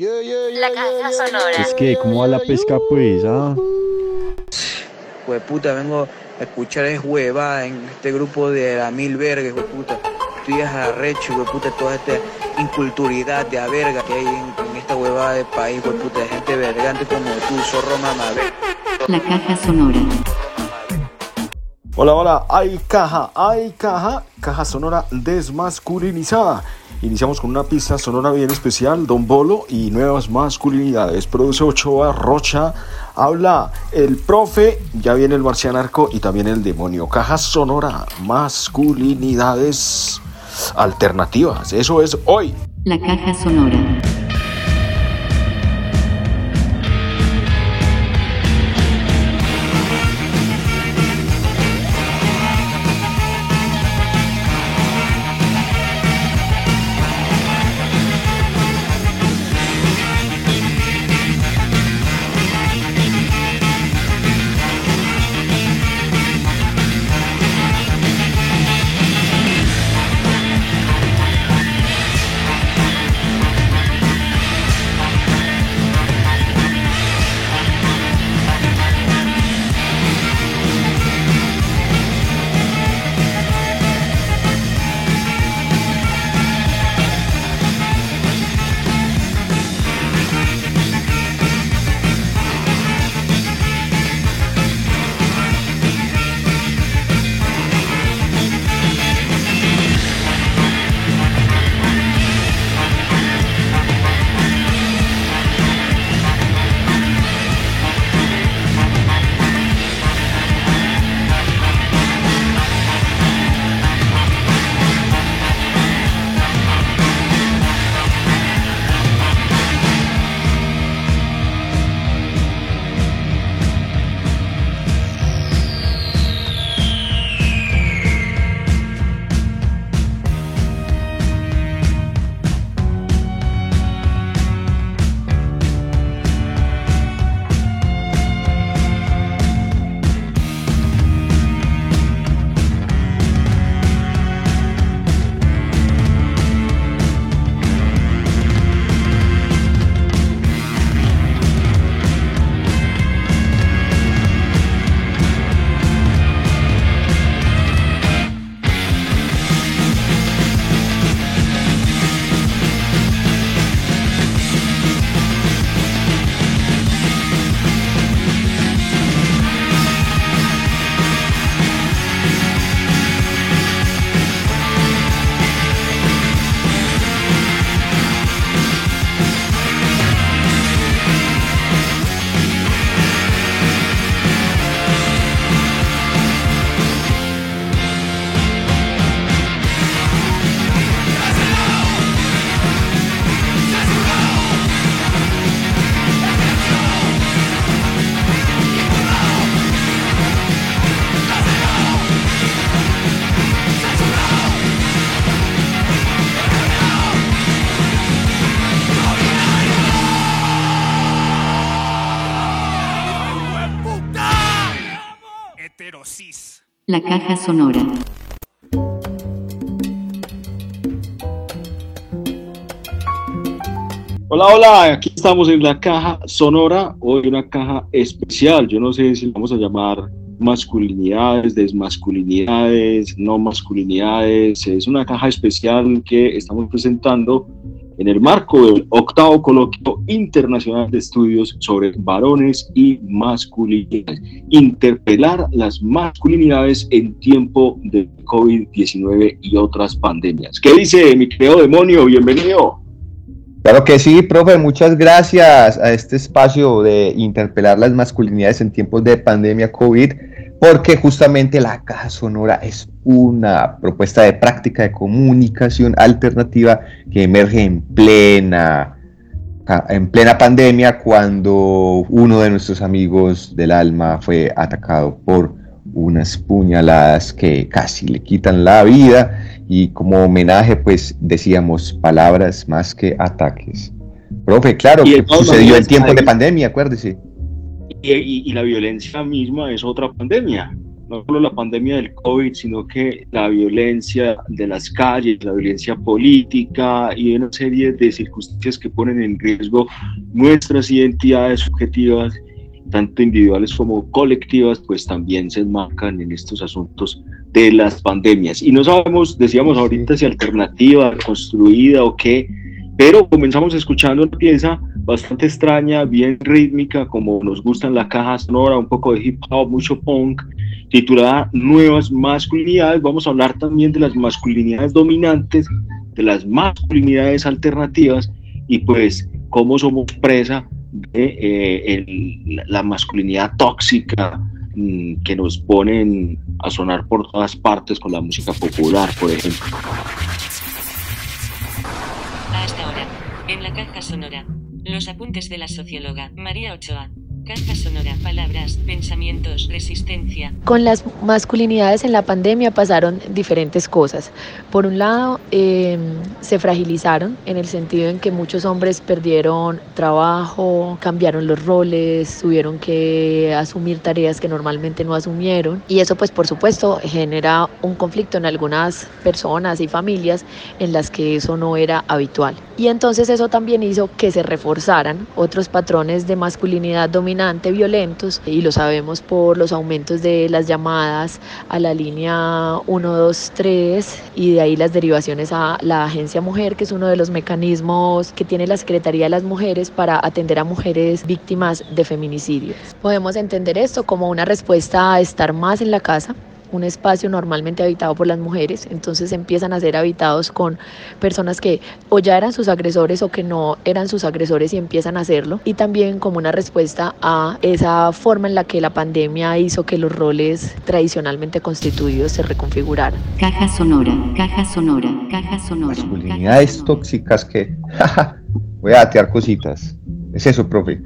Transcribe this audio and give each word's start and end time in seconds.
La 0.00 0.70
caja 0.70 1.10
sonora. 1.10 1.56
Es 1.58 1.74
que, 1.74 1.96
¿cómo 2.00 2.20
va 2.20 2.28
la 2.28 2.38
pesca, 2.38 2.78
pues? 2.88 3.24
Ah? 3.26 3.56
Pues 5.26 5.42
puta, 5.42 5.74
vengo 5.74 6.06
a 6.38 6.42
escuchar 6.44 6.84
es 6.84 7.00
hueva 7.02 7.64
en 7.64 7.84
este 7.86 8.12
grupo 8.12 8.48
de 8.48 8.76
la 8.76 8.92
mil 8.92 9.16
vergas, 9.16 9.46
hijo 9.46 9.56
de 9.56 9.62
puta. 9.64 9.98
Estoy 10.38 10.60
arrecho, 10.60 11.32
hijo 11.32 11.40
de 11.42 11.50
puta, 11.50 11.70
toda 11.72 11.96
esta 11.96 12.12
inculturidad 12.60 13.44
de 13.46 13.58
a 13.58 13.66
verga 13.66 14.04
que 14.04 14.12
hay 14.12 14.24
en, 14.24 14.54
en 14.70 14.76
esta 14.76 14.94
hueva 14.94 15.32
de 15.32 15.44
país, 15.46 15.78
hijo 15.78 15.90
de 15.90 15.98
puta, 15.98 16.20
de 16.20 16.28
gente 16.28 16.54
vergante 16.54 17.04
como 17.04 17.32
tú, 17.48 17.58
zorro 17.64 17.98
mamá. 17.98 18.30
La 19.08 19.18
caja 19.18 19.56
sonora. 19.56 19.98
Hola, 21.96 22.14
hola, 22.14 22.46
hay 22.48 22.78
caja, 22.86 23.32
hay 23.34 23.72
caja, 23.72 24.22
caja 24.40 24.64
sonora 24.64 25.06
desmasculinizada. 25.10 26.62
Iniciamos 27.00 27.40
con 27.40 27.50
una 27.50 27.62
pista 27.62 27.96
sonora 27.96 28.32
bien 28.32 28.50
especial, 28.50 29.06
Don 29.06 29.28
Bolo 29.28 29.66
y 29.68 29.92
nuevas 29.92 30.28
masculinidades. 30.28 31.28
Produce 31.28 31.62
Ochoa 31.62 32.10
Rocha, 32.12 32.74
habla 33.14 33.70
el 33.92 34.16
profe, 34.16 34.80
ya 34.94 35.14
viene 35.14 35.36
el 35.36 35.42
marcianarco 35.42 36.08
y 36.12 36.18
también 36.18 36.48
el 36.48 36.64
demonio. 36.64 37.06
Caja 37.08 37.38
sonora, 37.38 38.04
masculinidades 38.22 40.20
alternativas. 40.74 41.72
Eso 41.72 42.02
es 42.02 42.18
hoy. 42.24 42.52
La 42.84 42.98
caja 42.98 43.32
sonora. 43.32 43.78
Caja 217.02 217.36
sonora. 217.36 217.80
Hola, 224.28 224.46
hola, 224.54 224.92
aquí 224.94 225.12
estamos 225.14 225.48
en 225.48 225.62
la 225.62 225.78
caja 225.78 226.18
sonora, 226.26 226.96
hoy 227.00 227.28
una 227.28 227.48
caja 227.48 227.86
especial, 227.92 228.66
yo 228.68 228.80
no 228.80 228.92
sé 228.92 229.14
si 229.14 229.30
vamos 229.30 229.52
a 229.52 229.56
llamar 229.56 230.10
masculinidades, 230.38 231.54
desmasculinidades, 231.54 233.16
no 233.18 233.38
masculinidades, 233.38 234.66
es 234.66 234.86
una 234.86 235.04
caja 235.04 235.28
especial 235.28 236.02
que 236.04 236.36
estamos 236.36 236.68
presentando 236.68 237.46
en 237.98 238.08
el 238.08 238.20
marco 238.20 238.64
del 238.64 238.86
octavo 238.90 239.42
coloquio 239.42 240.02
internacional 240.06 240.90
de 240.90 240.98
estudios 240.98 241.56
sobre 241.58 241.92
varones 241.98 242.70
y 242.74 243.00
masculinidades. 243.02 244.20
Interpelar 244.50 245.46
las 245.50 245.82
masculinidades 245.82 246.86
en 246.90 247.18
tiempo 247.18 247.78
de 247.82 248.08
COVID-19 248.24 249.38
y 249.42 249.56
otras 249.56 249.96
pandemias. 249.96 250.60
¿Qué 250.60 250.72
dice 250.74 251.14
mi 251.16 251.28
querido 251.28 251.60
demonio? 251.60 252.06
Bienvenido. 252.06 252.80
Claro 253.62 253.84
que 253.84 253.98
sí, 253.98 254.22
profe, 254.22 254.56
muchas 254.56 254.96
gracias 254.96 255.76
a 255.78 255.92
este 255.92 256.16
espacio 256.16 256.82
de 256.82 257.12
interpelar 257.16 257.78
las 257.78 257.92
masculinidades 257.92 258.60
en 258.60 258.70
tiempos 258.70 259.02
de 259.02 259.16
pandemia 259.16 259.72
COVID 259.72 260.12
porque 260.60 260.96
justamente 260.96 261.60
la 261.60 261.84
caja 261.84 262.10
sonora 262.10 262.56
es 262.56 262.88
una 263.04 263.78
propuesta 263.78 264.22
de 264.22 264.32
práctica 264.32 264.82
de 264.82 264.92
comunicación 264.92 265.94
alternativa 265.96 266.80
que 267.10 267.22
emerge 267.22 267.62
en 267.62 267.80
plena 267.80 268.94
en 269.90 270.08
plena 270.08 270.38
pandemia 270.38 270.98
cuando 270.98 272.06
uno 272.08 272.40
de 272.40 272.50
nuestros 272.50 272.80
amigos 272.80 273.54
del 273.54 273.72
alma 273.72 274.18
fue 274.20 274.50
atacado 274.56 275.18
por 275.24 275.54
unas 275.92 276.38
puñaladas 276.38 277.32
que 277.32 277.68
casi 277.68 278.08
le 278.08 278.20
quitan 278.20 278.64
la 278.64 278.82
vida 278.84 279.44
y 279.68 279.88
como 279.88 280.24
homenaje 280.24 280.76
pues 280.76 281.14
decíamos 281.20 281.92
palabras 281.92 282.66
más 282.68 282.94
que 282.94 283.14
ataques. 283.18 283.92
Profe, 284.46 284.76
claro, 284.76 285.04
sucedió 285.26 285.76
en 285.76 285.84
tiempos 285.84 286.14
de 286.14 286.22
pandemia, 286.22 286.68
acuérdese. 286.68 287.18
Y, 288.02 288.12
y, 288.48 288.52
la 288.52 288.62
violencia 288.62 289.24
misma 289.24 289.72
es 289.72 289.82
otra 289.82 290.12
pandemia, 290.12 290.70
no 291.08 291.24
solo 291.24 291.40
la 291.40 291.50
pandemia 291.50 291.96
del 291.96 292.14
COVID, 292.14 292.54
sino 292.54 292.86
que 292.86 293.26
la 293.32 293.48
violencia 293.48 294.36
de 294.48 294.66
las 294.66 294.90
calles, 294.90 295.42
la 295.42 295.52
violencia 295.52 295.96
política 295.96 297.10
y 297.16 297.34
una 297.34 297.50
serie 297.50 297.92
de 297.92 298.12
circunstancias 298.12 298.78
que 298.78 298.90
ponen 298.90 299.22
en 299.22 299.38
riesgo 299.38 299.88
nuestras 300.32 300.90
identidades 300.90 301.60
subjetivas 301.60 302.34
tanto 302.90 303.22
individuales 303.22 303.74
como 303.74 304.10
colectivas, 304.10 304.80
pues 304.86 305.06
también 305.06 305.50
se 305.50 305.60
enmarcan 305.60 306.20
en 306.20 306.32
estos 306.32 306.62
asuntos 306.62 307.22
de 307.52 307.72
las 307.72 308.02
pandemias. 308.02 308.62
Y 308.62 308.72
no 308.72 308.84
sabemos, 308.84 309.38
decíamos 309.38 309.78
ahorita, 309.78 310.16
si 310.16 310.24
alternativa, 310.24 311.16
construida 311.24 312.04
o 312.04 312.16
qué, 312.16 312.48
pero 312.98 313.28
comenzamos 313.28 313.74
escuchando 313.74 314.24
una 314.24 314.36
pieza 314.36 314.80
bastante 314.96 315.46
extraña, 315.46 316.04
bien 316.04 316.36
rítmica, 316.40 317.06
como 317.06 317.40
nos 317.44 317.62
gusta 317.62 317.86
en 317.86 317.94
la 317.94 318.08
caja 318.08 318.36
sonora, 318.40 318.76
un 318.76 318.88
poco 318.88 319.14
de 319.14 319.20
hip 319.20 319.40
hop, 319.50 319.70
mucho 319.70 320.00
punk, 320.00 320.42
titulada 320.90 321.48
Nuevas 321.52 322.10
Masculinidades. 322.10 323.00
Vamos 323.00 323.24
a 323.26 323.30
hablar 323.30 323.56
también 323.56 323.92
de 323.92 324.00
las 324.00 324.16
masculinidades 324.16 324.92
dominantes, 324.92 325.68
de 326.14 326.24
las 326.24 326.44
masculinidades 326.44 327.46
alternativas 327.46 328.32
y 328.66 328.80
pues 328.80 329.30
cómo 329.48 329.78
somos 329.78 330.06
presa 330.20 330.68
de 331.12 331.36
eh, 331.40 332.64
la 332.66 332.82
masculinidad 332.82 333.52
tóxica 333.58 334.40
mm, 334.74 335.22
que 335.22 335.36
nos 335.36 335.56
ponen 335.56 336.36
a 336.58 336.68
sonar 336.68 337.06
por 337.06 337.30
todas 337.30 337.54
partes 337.54 338.00
con 338.00 338.10
la 338.10 338.20
música 338.20 338.52
popular, 338.54 339.08
por 339.20 339.30
ejemplo. 339.30 339.68
Caja 343.78 344.02
sonora, 344.02 344.44
los 344.84 345.06
apuntes 345.06 345.48
de 345.48 345.56
la 345.56 345.68
socióloga 345.68 346.32
María 346.34 346.74
Ochoa. 346.74 347.12
Caja 347.48 347.74
sonora, 347.74 348.14
palabras, 348.22 348.76
pensamientos, 348.84 349.68
resistencia. 349.70 350.52
Con 350.64 350.84
las 350.84 351.02
masculinidades 351.22 352.04
en 352.04 352.12
la 352.12 352.20
pandemia 352.20 352.72
pasaron 352.72 353.22
diferentes 353.30 353.88
cosas. 353.88 354.30
Por 354.70 354.84
un 354.84 354.98
lado, 354.98 355.40
em, 355.50 356.16
se 356.42 356.58
fragilizaron 356.58 357.38
en 357.46 357.56
el 357.56 357.64
sentido 357.64 358.10
en 358.10 358.18
que 358.18 358.30
muchos 358.30 358.66
hombres 358.66 359.00
perdieron 359.00 359.80
trabajo, 359.94 360.98
cambiaron 361.00 361.46
los 361.46 361.64
roles, 361.64 362.38
tuvieron 362.42 362.78
que 362.78 363.54
asumir 363.56 364.00
tareas 364.00 364.42
que 364.42 364.48
normalmente 364.48 365.02
no 365.02 365.14
asumieron. 365.14 365.82
Y 365.88 366.00
eso 366.00 366.16
pues 366.16 366.30
por 366.30 366.46
supuesto 366.46 367.00
genera 367.02 367.70
un 367.80 367.94
conflicto 367.94 368.36
en 368.36 368.44
algunas 368.44 369.06
personas 369.24 369.80
y 369.80 369.88
familias 369.88 370.44
en 370.80 370.92
las 370.92 371.10
que 371.10 371.36
eso 371.36 371.56
no 371.56 371.78
era 371.78 372.04
habitual. 372.08 372.56
Y 372.76 372.88
entonces 372.88 373.30
eso 373.30 373.48
también 373.48 373.82
hizo 373.82 374.10
que 374.18 374.30
se 374.30 374.42
reforzaran 374.42 375.26
otros 375.34 375.70
patrones 375.70 376.26
de 376.26 376.36
masculinidad 376.36 377.08
dominante 377.08 377.37
violentos 377.72 378.40
y 378.46 378.62
lo 378.62 378.72
sabemos 378.72 379.20
por 379.20 379.56
los 379.56 379.72
aumentos 379.72 380.22
de 380.22 380.48
las 380.48 380.66
llamadas 380.66 381.38
a 381.68 381.78
la 381.78 381.94
línea 381.94 382.80
123 382.86 384.22
y 384.34 384.54
de 384.54 384.60
ahí 384.60 384.76
las 384.76 384.92
derivaciones 384.92 385.52
a 385.52 385.78
la 385.82 386.04
agencia 386.04 386.40
mujer, 386.40 386.74
que 386.74 386.84
es 386.84 386.92
uno 386.92 387.06
de 387.06 387.16
los 387.16 387.30
mecanismos 387.30 388.32
que 388.32 388.44
tiene 388.44 388.66
la 388.66 388.76
Secretaría 388.76 389.26
de 389.26 389.30
las 389.30 389.44
Mujeres 389.44 389.90
para 389.90 390.18
atender 390.20 390.58
a 390.58 390.64
mujeres 390.64 391.24
víctimas 391.26 391.84
de 391.94 392.04
feminicidios. 392.04 392.76
Podemos 393.00 393.36
entender 393.36 393.78
esto 393.78 394.02
como 394.02 394.28
una 394.28 394.44
respuesta 394.44 395.14
a 395.14 395.20
estar 395.20 395.52
más 395.52 395.80
en 395.80 395.92
la 395.92 396.00
casa, 396.00 396.34
un 396.72 396.84
espacio 396.84 397.28
normalmente 397.28 397.82
habitado 397.82 398.14
por 398.14 398.26
las 398.26 398.38
mujeres, 398.38 398.88
entonces 398.90 399.32
empiezan 399.32 399.72
a 399.72 399.80
ser 399.80 399.96
habitados 399.96 400.52
con 400.52 400.78
personas 401.20 401.60
que 401.60 401.80
o 402.08 402.18
ya 402.18 402.36
eran 402.36 402.52
sus 402.52 402.68
agresores 402.68 403.22
o 403.22 403.30
que 403.30 403.42
no 403.42 403.78
eran 403.84 404.08
sus 404.08 404.24
agresores 404.24 404.72
y 404.72 404.76
empiezan 404.76 405.16
a 405.16 405.20
hacerlo. 405.20 405.60
Y 405.64 405.74
también 405.74 406.18
como 406.18 406.38
una 406.38 406.52
respuesta 406.52 407.14
a 407.22 407.58
esa 407.62 408.12
forma 408.12 408.48
en 408.48 408.54
la 408.54 408.64
que 408.64 408.80
la 408.80 408.90
pandemia 408.90 409.58
hizo 409.58 409.84
que 409.84 409.98
los 409.98 410.12
roles 410.12 410.74
tradicionalmente 410.84 411.60
constituidos 411.60 412.32
se 412.32 412.42
reconfiguraran. 412.42 413.20
Caja 413.38 413.68
sonora, 413.68 414.12
caja 414.36 414.64
sonora, 414.64 415.08
caja 415.30 415.58
sonora. 415.58 415.96
Masculinidades 415.96 416.84
tóxicas 416.84 417.44
que... 417.44 417.74
Voy 418.80 418.92
a 418.92 419.02
atear 419.02 419.30
cositas. 419.30 419.96
Es 420.32 420.46
eso, 420.46 420.68
profe. 420.68 421.00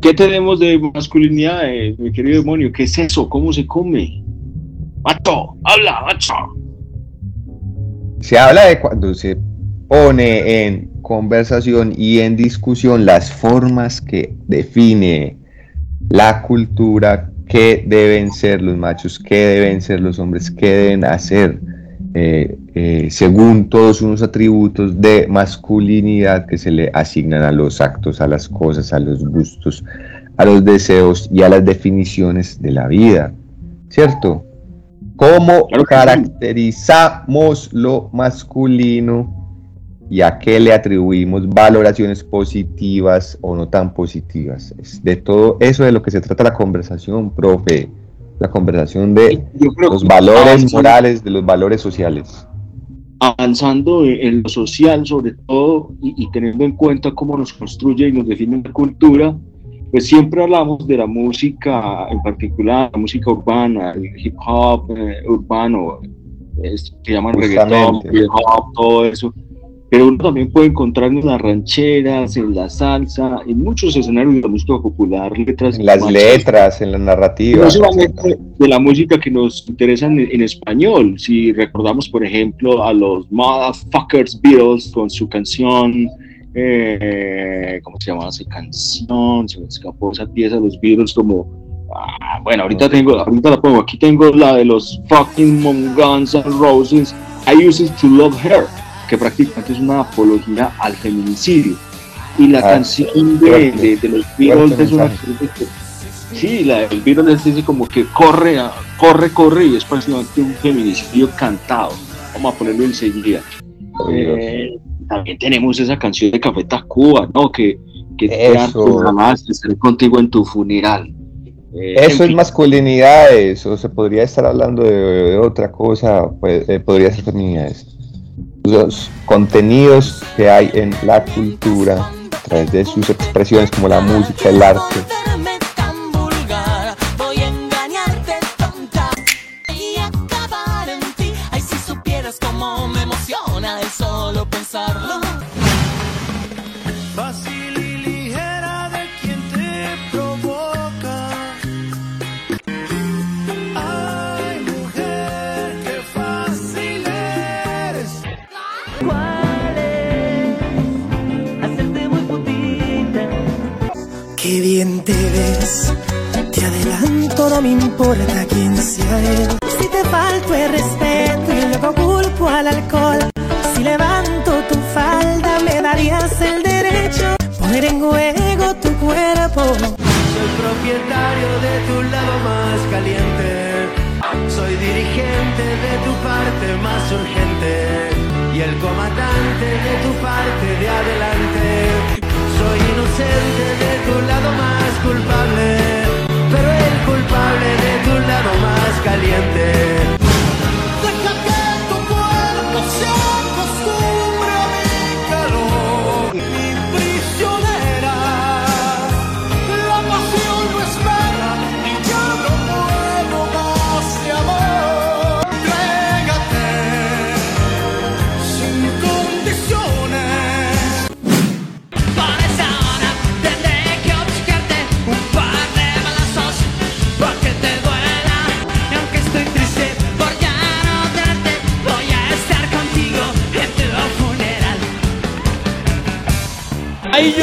¿Qué 0.00 0.14
tenemos 0.14 0.60
de 0.60 0.78
masculinidad, 0.78 1.62
mi 1.98 2.10
querido 2.10 2.40
demonio? 2.40 2.72
¿Qué 2.72 2.84
es 2.84 2.96
eso? 2.98 3.28
¿Cómo 3.28 3.52
se 3.52 3.66
come? 3.66 4.24
Macho, 5.04 5.56
habla, 5.64 6.00
macho. 6.06 6.34
Se 8.20 8.38
habla 8.38 8.66
de 8.66 8.80
cuando 8.80 9.14
se 9.14 9.36
pone 9.88 10.66
en 10.66 10.90
conversación 11.02 11.92
y 11.96 12.20
en 12.20 12.36
discusión 12.36 13.06
las 13.06 13.32
formas 13.32 14.00
que 14.00 14.34
define 14.46 15.36
la 16.10 16.42
cultura, 16.42 17.30
qué 17.48 17.84
deben 17.86 18.30
ser 18.30 18.62
los 18.62 18.76
machos, 18.76 19.18
qué 19.18 19.46
deben 19.46 19.80
ser 19.80 20.00
los 20.00 20.18
hombres, 20.18 20.50
qué 20.50 20.68
deben 20.68 21.04
hacer 21.04 21.60
eh, 22.12 22.58
eh, 22.74 23.08
según 23.10 23.68
todos 23.68 24.02
unos 24.02 24.20
atributos 24.20 25.00
de 25.00 25.28
masculinidad 25.28 26.46
que 26.46 26.58
se 26.58 26.72
le 26.72 26.90
asignan 26.92 27.42
a 27.42 27.52
los 27.52 27.80
actos, 27.80 28.20
a 28.20 28.26
las 28.26 28.48
cosas, 28.48 28.92
a 28.92 28.98
los 28.98 29.24
gustos, 29.24 29.84
a 30.36 30.44
los 30.44 30.64
deseos 30.64 31.28
y 31.32 31.42
a 31.42 31.48
las 31.48 31.64
definiciones 31.64 32.60
de 32.60 32.72
la 32.72 32.88
vida, 32.88 33.32
¿cierto? 33.90 34.44
¿Cómo 35.20 35.68
caracterizamos 35.86 37.70
lo 37.74 38.08
masculino 38.10 39.36
y 40.08 40.22
a 40.22 40.38
qué 40.38 40.58
le 40.58 40.72
atribuimos 40.72 41.46
valoraciones 41.46 42.24
positivas 42.24 43.36
o 43.42 43.54
no 43.54 43.68
tan 43.68 43.92
positivas? 43.92 44.74
Es 44.78 45.04
de 45.04 45.16
todo 45.16 45.58
eso 45.60 45.84
de 45.84 45.92
lo 45.92 46.00
que 46.00 46.10
se 46.10 46.22
trata 46.22 46.44
la 46.44 46.54
conversación, 46.54 47.34
profe. 47.34 47.90
La 48.38 48.50
conversación 48.50 49.14
de 49.14 49.44
los 49.76 50.04
valores 50.04 50.72
morales, 50.72 51.22
de 51.22 51.30
los 51.30 51.44
valores 51.44 51.82
sociales. 51.82 52.46
Avanzando 53.18 54.06
en 54.06 54.42
lo 54.42 54.48
social, 54.48 55.06
sobre 55.06 55.32
todo, 55.46 55.92
y, 56.00 56.14
y 56.16 56.30
teniendo 56.30 56.64
en 56.64 56.72
cuenta 56.72 57.10
cómo 57.10 57.36
nos 57.36 57.52
construye 57.52 58.08
y 58.08 58.12
nos 58.12 58.26
define 58.26 58.62
la 58.64 58.72
cultura, 58.72 59.36
pues 59.90 60.06
siempre 60.06 60.42
hablamos 60.42 60.86
de 60.86 60.96
la 60.96 61.06
música 61.06 62.06
en 62.10 62.22
particular, 62.22 62.90
la 62.92 62.98
música 62.98 63.30
urbana, 63.30 63.92
el 63.92 64.12
hip 64.16 64.34
hop 64.46 64.90
eh, 64.96 65.22
urbano, 65.26 66.00
que 67.04 67.12
llaman 67.12 67.34
reggaetón, 67.34 67.96
hip 68.12 68.28
hop, 68.30 68.72
todo 68.74 69.04
eso. 69.06 69.34
Pero 69.90 70.06
uno 70.06 70.18
también 70.22 70.52
puede 70.52 70.68
encontrar 70.68 71.10
en 71.10 71.26
las 71.26 71.40
rancheras, 71.40 72.36
en 72.36 72.54
la 72.54 72.70
salsa, 72.70 73.40
en 73.44 73.58
muchos 73.58 73.96
escenarios 73.96 74.34
de 74.34 74.40
la 74.42 74.46
música 74.46 74.78
popular, 74.80 75.36
letras. 75.36 75.80
En 75.80 75.86
las 75.86 76.08
letras, 76.08 76.80
en 76.80 76.92
la 76.92 76.98
narrativa. 76.98 77.64
No 77.64 77.70
solamente 77.70 78.38
de 78.56 78.68
la 78.68 78.78
música 78.78 79.18
que 79.18 79.32
nos 79.32 79.68
interesa 79.68 80.06
en, 80.06 80.20
en, 80.20 80.42
español. 80.42 81.18
Si 81.18 81.52
recordamos, 81.52 82.08
por 82.08 82.24
ejemplo, 82.24 82.84
a 82.84 82.92
los 82.92 83.28
Motherfuckers 83.32 84.40
Beatles 84.40 84.92
con 84.94 85.10
su 85.10 85.28
canción 85.28 86.08
eh, 86.54 87.80
¿cómo 87.82 87.96
se 88.00 88.10
llama 88.10 88.28
esa 88.28 88.44
canción? 88.44 89.48
Se 89.48 89.60
me 89.60 89.66
escapó 89.66 90.12
esa 90.12 90.26
pieza 90.26 90.56
de 90.56 90.62
los 90.62 90.80
Beatles 90.80 91.14
como, 91.14 91.46
ah, 91.94 92.40
bueno, 92.42 92.64
ahorita 92.64 92.88
tengo, 92.88 93.18
ahorita 93.18 93.50
la 93.50 93.60
pongo, 93.60 93.80
aquí 93.80 93.98
tengo 93.98 94.30
la 94.30 94.56
de 94.56 94.64
los 94.64 95.00
fucking 95.08 95.94
Guns 95.94 96.34
and 96.34 96.60
Roses, 96.60 97.14
I 97.46 97.66
Used 97.66 97.90
to 98.00 98.08
Love 98.08 98.44
Her, 98.44 98.64
que 99.08 99.16
prácticamente 99.16 99.72
es 99.72 99.78
una 99.78 100.00
apología 100.00 100.72
al 100.80 100.94
feminicidio. 100.94 101.76
Y 102.38 102.48
la 102.48 102.60
ah, 102.60 102.62
canción 102.62 103.38
de, 103.40 103.98
de, 104.00 104.08
los 104.08 104.24
Beatles 104.38 104.78
es 104.78 104.92
una 104.92 105.10
Sí, 106.32 106.64
la 106.64 106.86
del 106.86 107.00
Beatles 107.00 107.44
dice 107.44 107.64
como 107.64 107.86
que 107.86 108.06
corre, 108.06 108.56
corre, 108.98 109.30
corre 109.32 109.66
y 109.66 109.76
es 109.76 109.84
prácticamente 109.84 110.40
un 110.40 110.54
feminicidio 110.54 111.28
cantado. 111.36 111.92
Vamos 112.34 112.54
a 112.54 112.58
ponerlo 112.58 112.84
enseguida. 112.84 113.40
Eh, 114.10 114.70
también 115.10 115.38
tenemos 115.38 115.78
esa 115.80 115.98
canción 115.98 116.30
de 116.30 116.38
Café 116.38 116.62
Tacuba, 116.62 117.28
¿no? 117.34 117.50
Que, 117.50 117.78
que 118.16 118.28
te 118.28 118.56
jamás 118.56 119.44
estaré 119.50 119.76
contigo 119.76 120.20
en 120.20 120.30
tu 120.30 120.44
funeral. 120.44 121.12
Eh, 121.74 121.94
eso 121.98 122.22
es 122.22 122.32
masculinidades, 122.32 123.66
o 123.66 123.76
se 123.76 123.88
podría 123.88 124.22
estar 124.22 124.46
hablando 124.46 124.84
de, 124.84 125.36
otra 125.36 125.72
cosa, 125.72 126.30
pues, 126.40 126.68
eh, 126.68 126.78
podría 126.78 127.10
ser 127.10 127.24
feminidades. 127.24 127.86
Los 128.62 129.10
contenidos 129.26 130.22
que 130.36 130.48
hay 130.48 130.70
en 130.74 130.94
la 131.04 131.24
cultura, 131.24 132.08
a 132.30 132.42
través 132.44 132.70
de 132.70 132.84
sus 132.84 133.10
expresiones 133.10 133.68
como 133.72 133.88
la 133.88 134.00
música, 134.00 134.48
el 134.48 134.62
arte, 134.62 135.00
te 164.80 165.12
ves. 165.12 165.92
Te 166.52 166.64
adelanto, 166.64 167.50
no 167.50 167.60
me 167.60 167.72
importa 167.72 168.46
quién 168.48 168.74
sea 168.78 169.20
él. 169.20 169.58
Si 169.78 169.86
te 169.88 170.02
falto 170.04 170.54
el 170.54 170.72
respeto 170.72 171.52
y 171.52 171.68
luego 171.68 171.94
culpo 171.94 172.48
al 172.48 172.66
alcohol. 172.68 173.18
Si 173.74 173.84
levanto 173.84 174.52
tu 174.70 174.78
falda, 174.94 175.58
me 175.60 175.82
darías 175.82 176.32
el 176.40 176.62
derecho. 176.62 177.36
Poner 177.58 177.84
en 177.84 178.00
juego 178.00 178.74
tu 178.76 178.90
cuerpo. 179.04 179.62
Soy 180.32 180.48
propietario 180.62 181.50
de 181.66 181.74
tu 181.88 182.02
lado 182.14 182.34
más 182.48 182.80
caliente. 182.90 183.50
Soy 184.48 184.76
dirigente 184.76 185.64
de 185.84 185.94
tu 186.06 186.12
parte 186.24 186.66
más 186.82 187.12
urgente. 187.12 187.72
Y 188.56 188.60
el 188.62 188.74
comandante 188.78 189.66
de 189.86 189.94
tu 190.04 190.12
parte 190.22 190.66
de 190.80 190.88
adelante. 190.88 192.19
Soy 192.60 192.78
inocente 192.92 193.64
de 193.82 193.92
tu 194.06 194.26
lado 194.26 194.50
más 194.52 194.92
culpable. 195.02 195.66
Pero 196.52 196.68
el 196.70 196.96
culpable 197.08 197.68
de 197.84 197.92
tu 198.04 198.14
lado 198.28 198.50
más 198.60 199.00
caliente. 199.02 200.19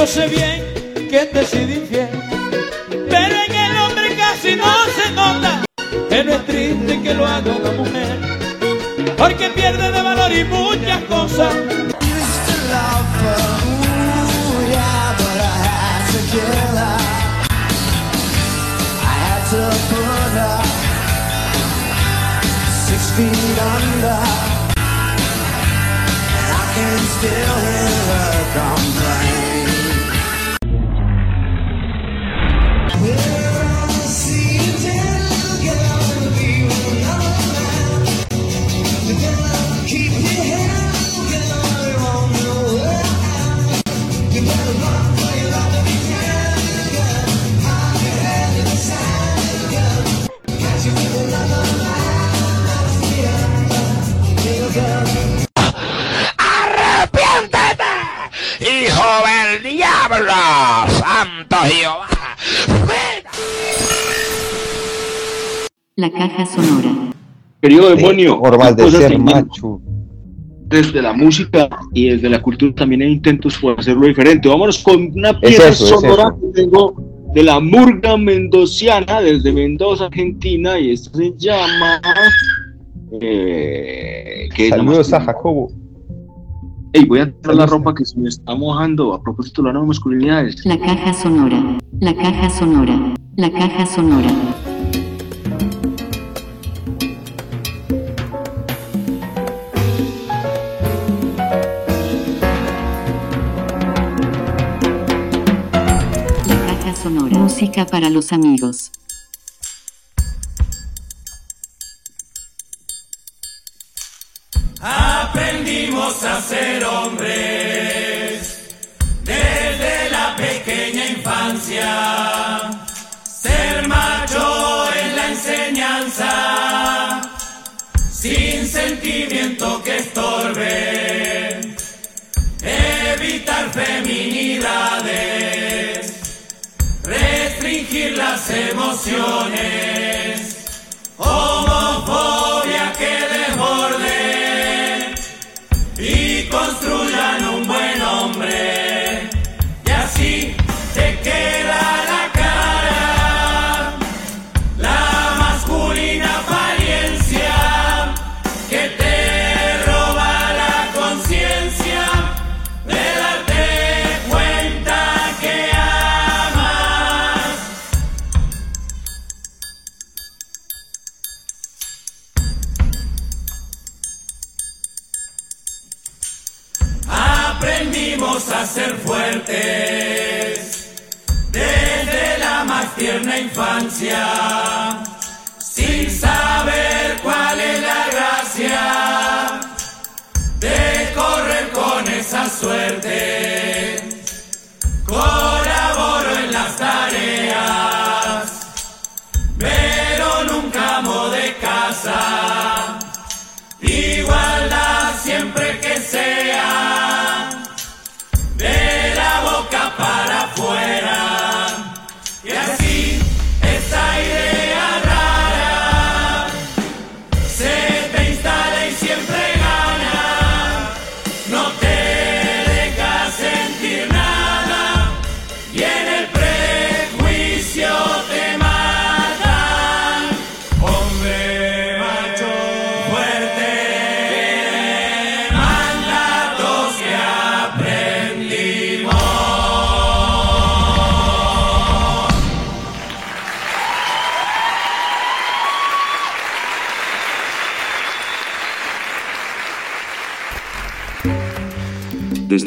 Sé 0.07 0.27
bien 0.27 0.63
que 1.09 1.25
te 1.25 1.41
he 1.41 1.45
sido 1.45 1.83
pero 3.09 3.35
en 3.45 3.55
el 3.55 3.77
hombre 3.77 4.15
casi 4.15 4.55
no 4.55 4.73
se 4.95 5.11
nota. 5.11 5.65
Pero 6.09 6.33
es 6.33 6.45
triste 6.45 7.01
que 7.01 7.13
lo 7.13 7.25
haga 7.25 7.51
una 7.51 7.71
mujer, 7.71 8.17
porque 9.17 9.49
pierde 9.49 9.91
de 9.91 10.01
valor 10.01 10.31
y 10.31 10.43
muchas 10.45 11.03
cosas. 11.03 11.53
Caja 66.17 66.45
sonora. 66.45 66.89
Querido 67.61 67.89
demonio, 67.95 68.37
Formas 68.39 68.75
de 68.75 68.91
ser 68.91 69.19
macho. 69.19 69.81
desde 70.69 71.01
la 71.01 71.13
música 71.13 71.69
y 71.93 72.09
desde 72.09 72.29
la 72.29 72.41
cultura 72.41 72.73
también 72.75 73.01
hay 73.01 73.11
intentos 73.13 73.57
por 73.57 73.79
hacerlo 73.79 74.05
diferente. 74.07 74.49
Vámonos 74.49 74.79
con 74.83 75.11
una 75.15 75.39
pieza 75.39 75.69
eso, 75.69 75.85
sonora 75.87 76.35
que 76.39 76.61
tengo 76.61 76.93
de 77.33 77.43
la 77.43 77.59
murga 77.59 78.17
mendociana 78.17 79.21
desde 79.21 79.51
Mendoza, 79.51 80.05
Argentina, 80.05 80.77
y 80.79 80.91
esta 80.91 81.15
se 81.17 81.33
llama. 81.37 82.01
Eh, 83.21 84.49
que 84.55 84.69
Saludos 84.69 85.13
a 85.13 85.21
Jacobo. 85.21 85.71
Ey, 86.93 87.05
voy 87.05 87.19
a 87.19 87.23
entrar 87.23 87.55
la 87.55 87.65
ropa 87.65 87.93
que 87.93 88.05
se 88.05 88.17
me 88.19 88.29
está 88.29 88.55
mojando 88.55 89.13
a 89.13 89.21
propósito 89.21 89.61
de 89.61 89.67
las 89.67 89.73
nuevas 89.73 89.87
masculinidades. 89.89 90.65
La 90.65 90.79
caja 90.79 91.13
sonora. 91.13 91.77
La 91.99 92.15
caja 92.15 92.49
sonora. 92.49 93.13
La 93.35 93.51
caja 93.51 93.85
sonora. 93.85 94.29
Música 107.59 107.87
para 107.87 108.11
los 108.11 108.33
amigos. 108.33 108.91
Aprendimos 114.79 116.23
a 116.23 116.39
ser 116.39 116.85
hombres 116.85 118.75
desde 119.23 120.09
la 120.11 120.35
pequeña 120.35 121.09
infancia. 121.09 122.69
Ser 123.23 123.87
macho 123.87 124.91
es 124.91 125.15
la 125.15 125.27
enseñanza, 125.31 127.21
sin 128.11 128.67
sentimiento 128.67 129.81
que 129.81 129.97
estorbe. 129.97 131.59
Evitar 132.61 133.73
feminidades, 133.73 135.36
las 138.15 138.49
emociones. 138.49 139.97
Homofobia 141.17 142.56
Aprendimos 178.37 178.49
a 178.49 178.65
ser 178.67 178.95
fuertes 178.97 180.59
desde 181.51 182.37
la 182.37 182.63
más 182.65 182.95
tierna 182.95 183.39
infancia, 183.39 184.99
sin 185.57 186.11
saber 186.11 187.19
cuál 187.23 187.59
es 187.59 187.81
la 187.81 188.07
gracia 188.11 189.59
de 190.59 191.13
correr 191.15 191.71
con 191.71 192.07
esa 192.13 192.47
suerte. 192.47 193.46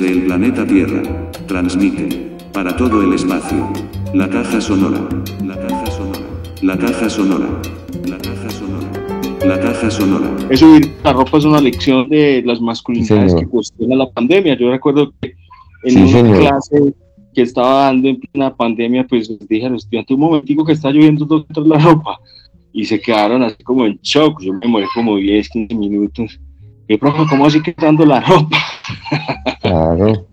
Desde 0.01 0.15
el 0.15 0.23
planeta 0.25 0.67
Tierra, 0.67 1.03
transmite 1.47 2.09
para 2.55 2.75
todo 2.75 3.03
el 3.03 3.13
espacio. 3.13 3.71
La 4.15 4.31
caja 4.31 4.59
sonora. 4.59 4.99
La 5.45 5.55
caja 5.59 5.91
sonora. 5.91 6.21
La 6.63 6.79
caja 6.79 7.11
sonora. 7.11 7.47
La 8.07 8.17
caja 8.17 8.49
sonora. 8.49 9.45
La 9.45 9.61
caja 9.61 9.91
sonora. 9.91 10.31
Eso 10.49 10.67
la 11.05 11.13
ropa 11.13 11.37
es 11.37 11.45
una 11.45 11.61
lección 11.61 12.09
de 12.09 12.43
las 12.47 12.63
masculinidades 12.63 13.33
señor. 13.33 13.45
que 13.45 13.51
cuestiona 13.51 13.95
la 13.95 14.11
pandemia. 14.11 14.57
Yo 14.57 14.71
recuerdo 14.71 15.13
que 15.21 15.35
en 15.85 15.91
Sí, 15.91 15.99
una 15.99 16.09
señor. 16.09 16.39
clase 16.39 16.95
que 17.35 17.43
estaba 17.43 17.85
dando 17.85 18.09
en 18.09 18.21
plena 18.21 18.57
pandemia, 18.57 19.07
pues 19.07 19.29
les 19.29 19.47
dije 19.49 19.67
a 19.67 19.69
los 19.69 19.83
estudiantes 19.85 20.15
un 20.15 20.21
momentico 20.21 20.65
que 20.65 20.73
está 20.73 20.91
lloviendo 20.91 21.27
metros 21.47 21.67
la 21.67 21.79
ropa. 21.79 22.19
Y 22.73 22.87
se 22.87 22.99
quedaron 22.99 23.43
así 23.43 23.63
como 23.65 23.85
en 23.85 23.99
shock. 24.03 24.41
Yo 24.41 24.55
me 24.55 24.61
demoré 24.61 24.87
como 24.95 25.17
10, 25.17 25.47
15 25.51 25.75
minutos. 25.75 26.41
Y 26.89 26.97
profe, 26.97 27.23
¿cómo 27.29 27.45
así 27.45 27.61
que 27.61 27.75
dando 27.77 28.07
la 28.07 28.21
ropa? 28.23 28.57
Claro. 29.61 30.27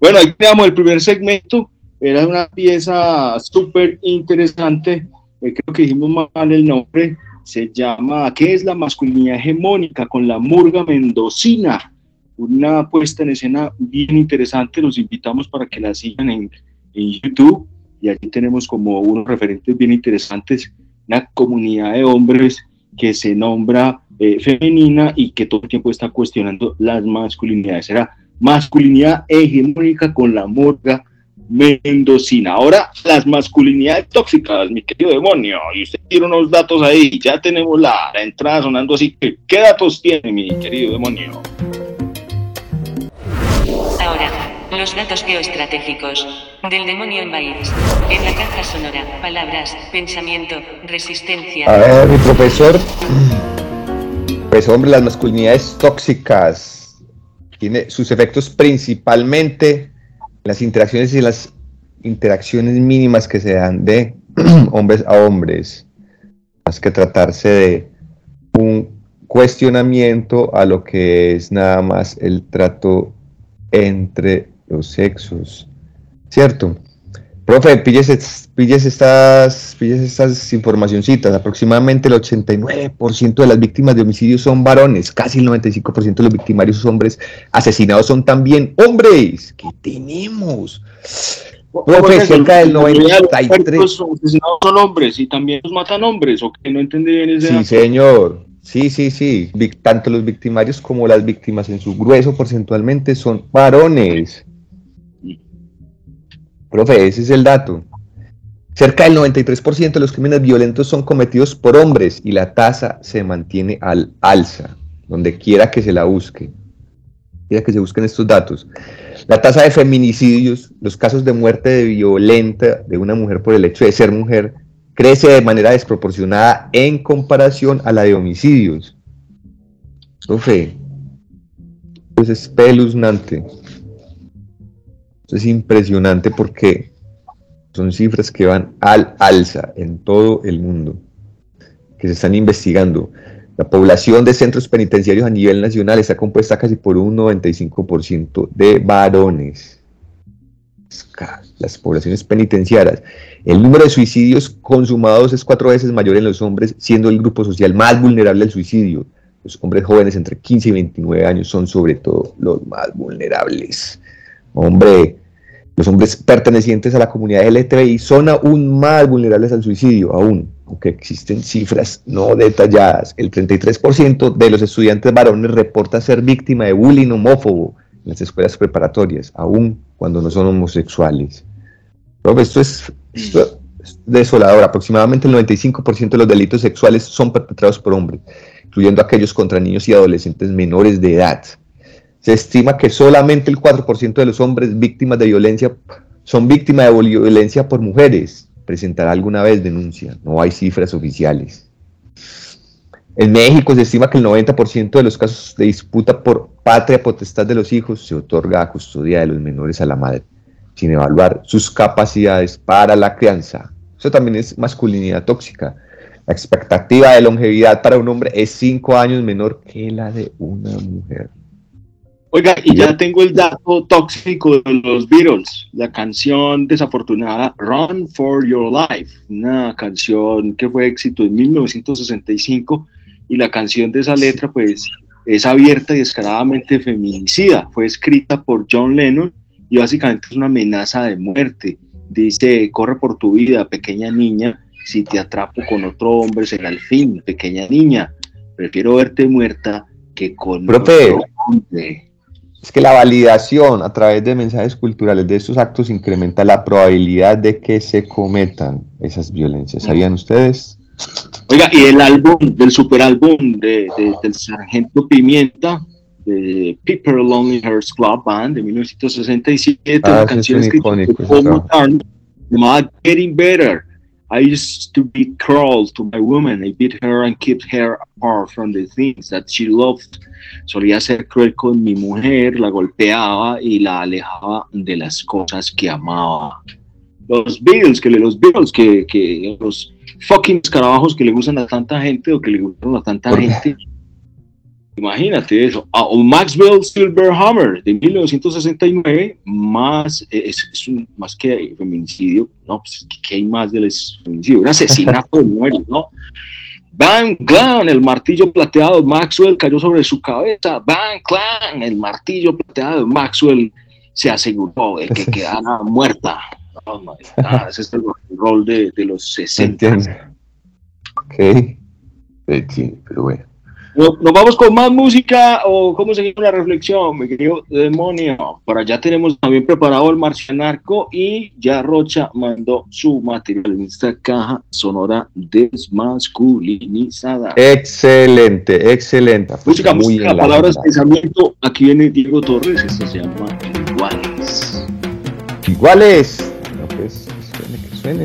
Bueno, 0.00 0.18
ahí 0.18 0.32
teníamos 0.36 0.66
el 0.66 0.74
primer 0.74 1.00
segmento. 1.00 1.70
Era 2.00 2.26
una 2.26 2.46
pieza 2.48 3.38
súper 3.40 3.98
interesante. 4.02 5.06
eh, 5.42 5.54
creo 5.54 5.74
que 5.74 5.82
dijimos 5.82 6.28
mal 6.34 6.52
el 6.52 6.64
nombre. 6.66 7.16
Se 7.44 7.70
llama 7.72 8.32
¿Qué 8.34 8.54
es 8.54 8.64
la 8.64 8.74
masculinidad 8.74 9.36
hegemónica? 9.36 10.06
con 10.06 10.26
la 10.26 10.38
murga 10.38 10.84
mendocina. 10.84 11.92
Una 12.36 12.88
puesta 12.88 13.22
en 13.22 13.30
escena 13.30 13.70
bien 13.78 14.16
interesante. 14.16 14.80
Los 14.80 14.96
invitamos 14.96 15.46
para 15.48 15.66
que 15.66 15.80
la 15.80 15.94
sigan 15.94 16.30
en, 16.30 16.50
en 16.94 17.10
YouTube. 17.20 17.66
Y 18.00 18.08
allí 18.08 18.28
tenemos 18.30 18.66
como 18.66 19.00
unos 19.00 19.26
referentes 19.26 19.76
bien 19.76 19.92
interesantes. 19.92 20.72
Una 21.06 21.26
comunidad 21.34 21.92
de 21.92 22.04
hombres 22.04 22.64
que 22.96 23.12
se 23.12 23.34
nombra 23.34 24.00
eh, 24.20 24.38
femenina 24.38 25.14
y 25.16 25.30
que 25.30 25.46
todo 25.46 25.62
el 25.62 25.68
tiempo 25.68 25.90
está 25.90 26.10
cuestionando 26.10 26.76
las 26.78 27.02
masculinidades. 27.02 27.88
Era 27.88 28.16
masculinidad 28.38 29.24
hegemónica 29.26 30.12
con 30.12 30.34
la 30.34 30.46
murga 30.46 31.02
mendocina. 31.48 32.52
Ahora, 32.52 32.90
las 33.04 33.26
masculinidades 33.26 34.08
tóxicas, 34.10 34.70
mi 34.70 34.82
querido 34.82 35.10
demonio. 35.10 35.58
Y 35.74 35.84
usted 35.84 35.98
tiene 36.06 36.26
unos 36.26 36.50
datos 36.50 36.82
ahí. 36.82 37.18
Ya 37.18 37.40
tenemos 37.40 37.80
la, 37.80 38.10
la 38.12 38.22
entrada 38.22 38.62
sonando 38.62 38.94
así. 38.94 39.16
que, 39.18 39.36
¿Qué 39.46 39.60
datos 39.60 40.02
tiene, 40.02 40.30
mi 40.30 40.50
querido 40.60 40.92
demonio? 40.92 41.40
Ahora, 44.00 44.30
los 44.70 44.94
datos 44.94 45.24
geoestratégicos 45.24 46.26
del 46.70 46.84
demonio 46.84 47.22
en 47.22 47.32
Bytes. 47.32 47.72
En 48.10 48.22
la 48.22 48.34
caja 48.34 48.62
sonora, 48.64 49.20
palabras, 49.22 49.74
pensamiento, 49.90 50.56
resistencia. 50.86 51.66
A 51.68 51.78
ver, 51.78 52.08
mi 52.08 52.18
profesor. 52.18 52.78
Pues 54.50 54.68
hombre, 54.68 54.90
las 54.90 55.02
masculinidades 55.02 55.76
tóxicas 55.78 56.98
tiene 57.60 57.88
sus 57.88 58.10
efectos 58.10 58.50
principalmente 58.50 59.92
en 60.22 60.42
las 60.42 60.60
interacciones 60.60 61.14
y 61.14 61.20
las 61.20 61.52
interacciones 62.02 62.74
mínimas 62.74 63.28
que 63.28 63.38
se 63.38 63.54
dan 63.54 63.84
de 63.84 64.16
hombres 64.72 65.04
a 65.06 65.24
hombres, 65.24 65.86
más 66.66 66.80
que 66.80 66.90
tratarse 66.90 67.48
de 67.48 67.88
un 68.58 69.00
cuestionamiento 69.28 70.52
a 70.52 70.64
lo 70.64 70.82
que 70.82 71.36
es 71.36 71.52
nada 71.52 71.80
más 71.80 72.18
el 72.20 72.42
trato 72.50 73.12
entre 73.70 74.48
los 74.66 74.88
sexos, 74.88 75.68
¿cierto? 76.28 76.76
Profe, 77.50 77.78
pilles, 77.78 78.48
pilles 78.54 78.84
estas, 78.84 79.74
pilles 79.76 80.00
estas 80.02 80.52
informacioncitas. 80.52 81.34
Aproximadamente 81.34 82.06
el 82.06 82.14
89% 82.14 83.34
de 83.34 83.46
las 83.48 83.58
víctimas 83.58 83.96
de 83.96 84.02
homicidios 84.02 84.42
son 84.42 84.62
varones. 84.62 85.10
Casi 85.10 85.40
el 85.40 85.48
95% 85.48 86.14
de 86.14 86.22
los 86.22 86.32
victimarios 86.32 86.84
hombres 86.84 87.18
asesinados 87.50 88.06
son 88.06 88.24
también 88.24 88.72
hombres. 88.76 89.52
¿Qué 89.56 89.66
tenemos? 89.82 90.80
Profe, 91.72 92.24
cerca 92.24 92.58
del 92.58 92.72
93%. 92.72 93.80
Los 93.80 94.00
asesinados 94.00 94.58
son 94.62 94.76
hombres 94.76 95.18
y 95.18 95.26
también 95.26 95.60
los 95.64 95.72
matan 95.72 96.04
hombres. 96.04 96.44
¿O 96.44 96.52
que 96.52 96.70
no 96.70 96.78
entendí 96.78 97.10
bien 97.10 97.30
ese 97.30 97.48
Sí, 97.48 97.52
dato? 97.54 97.66
señor. 97.66 98.46
Sí, 98.62 98.90
sí, 98.90 99.10
sí. 99.10 99.50
Tanto 99.82 100.08
los 100.10 100.24
victimarios 100.24 100.80
como 100.80 101.08
las 101.08 101.24
víctimas 101.24 101.68
en 101.68 101.80
su 101.80 101.96
grueso 101.96 102.36
porcentualmente 102.36 103.16
son 103.16 103.46
varones. 103.50 104.44
Profe, 106.70 107.06
ese 107.06 107.22
es 107.22 107.30
el 107.30 107.44
dato. 107.44 107.84
Cerca 108.74 109.04
del 109.04 109.16
93% 109.16 109.92
de 109.92 110.00
los 110.00 110.12
crímenes 110.12 110.40
violentos 110.40 110.86
son 110.86 111.02
cometidos 111.02 111.54
por 111.54 111.76
hombres 111.76 112.20
y 112.24 112.32
la 112.32 112.54
tasa 112.54 112.98
se 113.02 113.24
mantiene 113.24 113.78
al 113.80 114.12
alza, 114.20 114.76
donde 115.08 115.36
quiera 115.36 115.70
que 115.70 115.82
se 115.82 115.92
la 115.92 116.04
busque. 116.04 116.50
Quiera 117.48 117.64
que 117.64 117.72
se 117.72 117.80
busquen 117.80 118.04
estos 118.04 118.26
datos. 118.26 118.68
La 119.26 119.42
tasa 119.42 119.62
de 119.62 119.72
feminicidios, 119.72 120.72
los 120.80 120.96
casos 120.96 121.24
de 121.24 121.32
muerte 121.32 121.84
violenta 121.84 122.82
de 122.86 122.96
una 122.96 123.16
mujer 123.16 123.42
por 123.42 123.54
el 123.54 123.64
hecho 123.64 123.84
de 123.84 123.92
ser 123.92 124.12
mujer, 124.12 124.54
crece 124.94 125.28
de 125.28 125.42
manera 125.42 125.72
desproporcionada 125.72 126.70
en 126.72 127.02
comparación 127.02 127.82
a 127.84 127.92
la 127.92 128.04
de 128.04 128.14
homicidios. 128.14 128.96
Profe, 130.26 130.76
pues 132.14 132.28
es 132.28 132.42
espeluznante. 132.42 133.44
Esto 135.30 135.36
es 135.36 135.46
impresionante 135.46 136.32
porque 136.32 136.90
son 137.72 137.92
cifras 137.92 138.32
que 138.32 138.46
van 138.46 138.72
al 138.80 139.14
alza 139.20 139.72
en 139.76 139.98
todo 139.98 140.40
el 140.42 140.58
mundo, 140.58 140.96
que 142.00 142.08
se 142.08 142.14
están 142.14 142.34
investigando. 142.34 143.12
La 143.56 143.70
población 143.70 144.24
de 144.24 144.34
centros 144.34 144.66
penitenciarios 144.66 145.24
a 145.24 145.30
nivel 145.30 145.60
nacional 145.60 146.00
está 146.00 146.16
compuesta 146.16 146.58
casi 146.58 146.74
por 146.74 146.96
un 146.96 147.16
95% 147.16 148.48
de 148.52 148.80
varones. 148.80 149.78
Las 151.60 151.78
poblaciones 151.78 152.24
penitenciarias. 152.24 153.00
El 153.44 153.62
número 153.62 153.84
de 153.84 153.90
suicidios 153.90 154.50
consumados 154.50 155.32
es 155.32 155.44
cuatro 155.44 155.68
veces 155.68 155.92
mayor 155.92 156.16
en 156.16 156.24
los 156.24 156.42
hombres, 156.42 156.74
siendo 156.76 157.08
el 157.08 157.18
grupo 157.18 157.44
social 157.44 157.72
más 157.72 158.02
vulnerable 158.02 158.42
al 158.42 158.50
suicidio. 158.50 159.06
Los 159.44 159.56
hombres 159.60 159.84
jóvenes 159.84 160.16
entre 160.16 160.36
15 160.36 160.70
y 160.70 160.72
29 160.72 161.24
años 161.24 161.46
son 161.46 161.68
sobre 161.68 161.94
todo 161.94 162.34
los 162.40 162.66
más 162.66 162.92
vulnerables. 162.96 164.00
Hombre, 164.54 165.19
los 165.80 165.88
hombres 165.88 166.14
pertenecientes 166.14 166.94
a 166.94 166.98
la 166.98 167.08
comunidad 167.08 167.48
LGTBI 167.48 167.98
son 167.98 168.28
aún 168.28 168.78
más 168.78 169.08
vulnerables 169.08 169.50
al 169.50 169.62
suicidio, 169.62 170.12
aún, 170.12 170.52
aunque 170.66 170.90
existen 170.90 171.42
cifras 171.42 172.02
no 172.04 172.36
detalladas. 172.36 173.14
El 173.16 173.30
33% 173.30 174.36
de 174.36 174.50
los 174.50 174.60
estudiantes 174.60 175.10
varones 175.14 175.50
reporta 175.52 176.02
ser 176.02 176.20
víctima 176.20 176.66
de 176.66 176.74
bullying 176.74 177.10
homófobo 177.12 177.76
en 178.04 178.10
las 178.10 178.20
escuelas 178.20 178.58
preparatorias, 178.58 179.32
aún 179.36 179.82
cuando 179.96 180.20
no 180.20 180.30
son 180.30 180.48
homosexuales. 180.48 181.46
Esto 182.36 182.60
es 182.60 182.92
desolador. 184.04 184.62
Aproximadamente 184.62 185.28
el 185.28 185.34
95% 185.34 186.10
de 186.10 186.18
los 186.18 186.28
delitos 186.28 186.60
sexuales 186.60 187.04
son 187.04 187.32
perpetrados 187.32 187.78
por 187.78 187.94
hombres, 187.94 188.20
incluyendo 188.66 189.00
aquellos 189.00 189.32
contra 189.32 189.58
niños 189.58 189.88
y 189.88 189.94
adolescentes 189.94 190.50
menores 190.50 191.00
de 191.00 191.14
edad. 191.14 191.42
Se 192.20 192.34
estima 192.34 192.76
que 192.76 192.90
solamente 192.90 193.50
el 193.50 193.58
4% 193.58 194.14
de 194.14 194.26
los 194.26 194.40
hombres 194.40 194.78
víctimas 194.78 195.18
de 195.18 195.26
violencia 195.26 195.74
son 196.22 196.46
víctimas 196.46 196.86
de 196.86 197.02
violencia 197.02 197.68
por 197.68 197.80
mujeres. 197.80 198.48
Presentará 198.66 199.10
alguna 199.10 199.42
vez 199.42 199.62
denuncia. 199.64 200.18
No 200.22 200.40
hay 200.40 200.50
cifras 200.50 200.92
oficiales. 200.92 201.70
En 203.16 203.32
México 203.32 203.74
se 203.74 203.82
estima 203.82 204.08
que 204.08 204.18
el 204.18 204.24
90% 204.24 204.90
de 204.90 205.02
los 205.02 205.18
casos 205.18 205.54
de 205.56 205.64
disputa 205.64 206.22
por 206.22 206.50
patria 206.62 207.02
potestad 207.02 207.46
de 207.46 207.54
los 207.54 207.72
hijos 207.72 208.06
se 208.06 208.14
otorga 208.14 208.60
a 208.60 208.70
custodia 208.70 209.20
de 209.20 209.26
los 209.26 209.40
menores 209.40 209.80
a 209.80 209.86
la 209.86 209.96
madre, 209.96 210.22
sin 210.74 210.92
evaluar 210.92 211.42
sus 211.44 211.70
capacidades 211.70 212.56
para 212.56 212.94
la 212.94 213.16
crianza. 213.16 213.72
Eso 213.98 214.10
también 214.10 214.36
es 214.36 214.56
masculinidad 214.56 215.24
tóxica. 215.24 215.74
La 216.26 216.32
expectativa 216.32 217.12
de 217.12 217.22
longevidad 217.22 217.82
para 217.82 217.98
un 217.98 218.08
hombre 218.08 218.30
es 218.34 218.50
5 218.50 218.96
años 218.96 219.22
menor 219.22 219.60
que 219.60 219.90
la 219.90 220.12
de 220.12 220.32
una 220.38 220.70
mujer. 220.78 221.30
Oiga, 222.32 222.54
y 222.62 222.76
ya 222.76 222.96
tengo 222.96 223.24
el 223.24 223.34
dato 223.34 223.84
tóxico 223.86 224.60
de 224.60 224.74
los 224.84 225.08
Beatles, 225.08 225.66
la 225.72 225.90
canción 225.90 226.68
desafortunada 226.68 227.52
Run 227.58 228.06
for 228.06 228.46
Your 228.46 228.70
Life, 228.70 229.12
una 229.28 229.74
canción 229.74 230.54
que 230.54 230.70
fue 230.70 230.86
éxito 230.86 231.24
en 231.24 231.34
1965 231.34 232.86
y 233.28 233.36
la 233.36 233.50
canción 233.50 233.90
de 233.90 234.00
esa 234.00 234.14
letra 234.14 234.48
pues 234.48 234.88
es 235.26 235.44
abierta 235.44 235.92
y 235.92 235.98
descaradamente 235.98 236.78
feminicida, 236.78 237.68
fue 237.72 237.86
escrita 237.86 238.40
por 238.40 238.64
John 238.70 238.94
Lennon 238.94 239.32
y 239.68 239.78
básicamente 239.78 240.28
es 240.30 240.36
una 240.36 240.46
amenaza 240.46 241.02
de 241.06 241.16
muerte. 241.16 241.78
Dice, 242.10 242.70
corre 242.70 242.94
por 243.00 243.18
tu 243.18 243.32
vida, 243.32 243.68
pequeña 243.68 244.12
niña, 244.12 244.64
si 244.84 245.02
te 245.02 245.18
atrapo 245.18 245.62
con 245.68 245.84
otro 245.84 246.10
hombre 246.10 246.46
será 246.46 246.68
el 246.68 246.78
fin, 246.78 247.22
pequeña 247.26 247.66
niña, 247.66 248.14
prefiero 248.56 248.94
verte 248.94 249.26
muerta 249.26 249.84
que 250.14 250.36
con 250.36 250.66
Profe. 250.66 251.12
otro 251.12 251.24
hombre. 251.48 252.09
Es 252.62 252.72
que 252.72 252.80
la 252.80 252.92
validación 252.92 253.82
a 253.82 253.92
través 253.92 254.22
de 254.22 254.34
mensajes 254.34 254.76
culturales 254.76 255.26
de 255.26 255.36
estos 255.36 255.56
actos 255.56 255.88
incrementa 255.88 256.44
la 256.44 256.62
probabilidad 256.64 257.38
de 257.38 257.58
que 257.58 257.80
se 257.80 258.06
cometan 258.06 258.82
esas 259.00 259.32
violencias. 259.32 259.82
¿Sabían 259.84 260.12
ustedes? 260.12 260.78
Oiga, 261.48 261.70
y 261.72 261.84
el 261.84 262.00
álbum, 262.00 262.36
del 262.54 262.70
superálbum 262.70 263.58
de, 263.58 263.88
de- 263.96 264.14
del 264.22 264.34
Sargento 264.34 265.08
Pimienta, 265.08 265.80
de 266.26 266.78
Piper 266.84 267.14
Lonely 267.14 267.60
Hearts 267.62 267.94
Club 267.94 268.22
Band 268.26 268.56
de 268.56 268.62
1967, 268.62 270.00
Ah, 270.04 270.10
una 270.10 270.20
es 270.22 270.26
canción 270.28 270.58
un 270.58 270.64
escrita 270.64 270.82
por 271.16 271.26
Paul. 271.26 271.44
McCartney 271.44 272.00
llamada 272.50 272.90
Getting 273.02 273.34
Better. 273.34 273.82
I 274.32 274.38
used 274.38 274.94
to 274.94 275.02
be 275.02 275.34
cruel 275.38 275.88
to 275.88 276.04
my 276.04 276.20
woman. 276.20 276.62
I 276.62 276.72
beat 276.72 277.02
her 277.02 277.24
and 277.24 277.38
kept 277.40 277.64
her 277.72 277.98
apart 278.16 278.52
from 278.52 278.72
the 278.72 278.86
things 278.86 279.28
that 279.30 279.50
she 279.50 279.66
loved. 279.68 280.18
Solía 280.66 281.00
ser 281.00 281.26
cruel 281.26 281.54
con 281.54 281.82
mi 281.82 281.94
mujer, 281.94 282.58
la 282.60 282.70
golpeaba 282.70 283.60
y 283.60 283.80
la 283.80 284.02
alejaba 284.02 284.66
de 284.72 284.96
las 284.96 285.24
cosas 285.24 285.70
que 285.70 285.90
amaba. 285.90 286.62
Los 287.28 287.60
Beatles, 287.60 288.00
que 288.00 288.10
los 288.10 288.38
Beatles, 288.38 288.70
que, 288.70 289.04
que 289.06 289.56
los 289.60 289.92
fucking 290.28 290.60
escarabajos 290.62 291.16
que 291.16 291.24
le 291.24 291.32
gustan 291.32 291.58
a 291.58 291.66
tanta 291.66 292.00
gente 292.00 292.32
o 292.32 292.40
que 292.40 292.52
le 292.52 292.58
gustan 292.60 292.96
a 292.96 293.02
tanta 293.02 293.36
gente. 293.36 293.76
Imagínate 295.00 295.64
eso. 295.64 295.88
Ah, 295.92 296.04
o 296.04 296.22
Maxwell 296.22 296.84
Silverhammer 296.84 297.82
de 297.82 297.94
1969, 297.94 299.38
más, 299.46 300.20
eh, 300.30 300.42
es, 300.46 300.68
es 300.70 300.88
un- 300.88 301.08
más 301.16 301.34
que 301.34 301.74
feminicidio, 301.78 302.48
no, 302.68 302.80
pues, 302.82 303.06
¿qué 303.26 303.36
hay 303.36 303.44
más 303.44 303.72
del 303.72 303.88
feminicidio? 304.22 304.60
Un 304.60 304.68
asesinato 304.68 305.38
de 305.38 305.44
mujeres, 305.44 305.80
¿no? 305.88 306.08
Bang, 306.92 307.34
clan, 307.46 307.88
el 307.88 308.00
martillo 308.02 308.52
plateado 308.52 309.00
de 309.00 309.06
Maxwell 309.06 309.56
cayó 309.56 309.78
sobre 309.80 310.04
su 310.04 310.20
cabeza. 310.20 310.80
Bang, 310.80 311.22
clan, 311.24 311.82
el 311.82 311.96
martillo 311.96 312.54
plateado 312.54 313.00
de 313.00 313.06
Maxwell 313.06 313.72
se 314.12 314.28
aseguró 314.28 314.96
de 314.98 315.08
que 315.08 315.24
quedara 315.32 315.78
muerta. 315.82 316.40
Oh 316.84 317.00
ese 317.68 317.80
es 317.82 317.92
el 317.94 318.02
roll 318.36 318.64
de, 318.66 318.90
de 318.94 319.04
los 319.06 319.32
¿Se 319.32 319.46
60. 319.46 319.86
entiende? 319.86 320.20
Ok. 321.16 322.68
Sí, 322.68 322.94
pero 323.08 323.22
bueno. 323.22 323.44
No- 324.00 324.16
¿Nos 324.18 324.32
vamos 324.32 324.56
con 324.56 324.72
más 324.72 324.90
música 324.90 325.60
o 325.66 325.94
cómo 325.94 326.14
seguimos 326.14 326.42
la 326.42 326.50
reflexión, 326.52 327.18
mi 327.18 327.28
querido 327.28 327.62
demonio? 327.68 328.62
Por 328.64 328.78
allá 328.78 328.98
tenemos 328.98 329.38
también 329.38 329.66
preparado 329.66 330.08
el 330.08 330.16
marcianarco 330.16 331.08
y 331.12 331.52
ya 331.60 331.82
Rocha 331.82 332.30
mandó 332.32 332.86
su 332.88 333.20
material 333.20 333.66
en 333.66 333.82
esta 333.82 334.16
caja 334.18 334.62
sonora 334.70 335.28
desmasculinizada. 335.34 337.52
Excelente, 337.56 338.90
excelente. 338.90 339.52
Pues 339.56 339.66
música, 339.66 339.92
muy 339.92 340.14
música, 340.14 340.34
palabras, 340.34 340.78
pensamiento. 340.82 341.54
Aquí 341.60 341.84
viene 341.84 342.08
Diego 342.08 342.40
Torres, 342.40 342.82
esto 342.82 343.06
se 343.06 343.18
llama 343.18 343.44
Iguales. 343.90 344.82
Iguales. 345.68 346.50
No, 346.80 346.88
pues, 346.96 347.28
que 347.28 347.42
suene, 347.58 347.76
que 347.86 347.96
suene. 347.96 348.24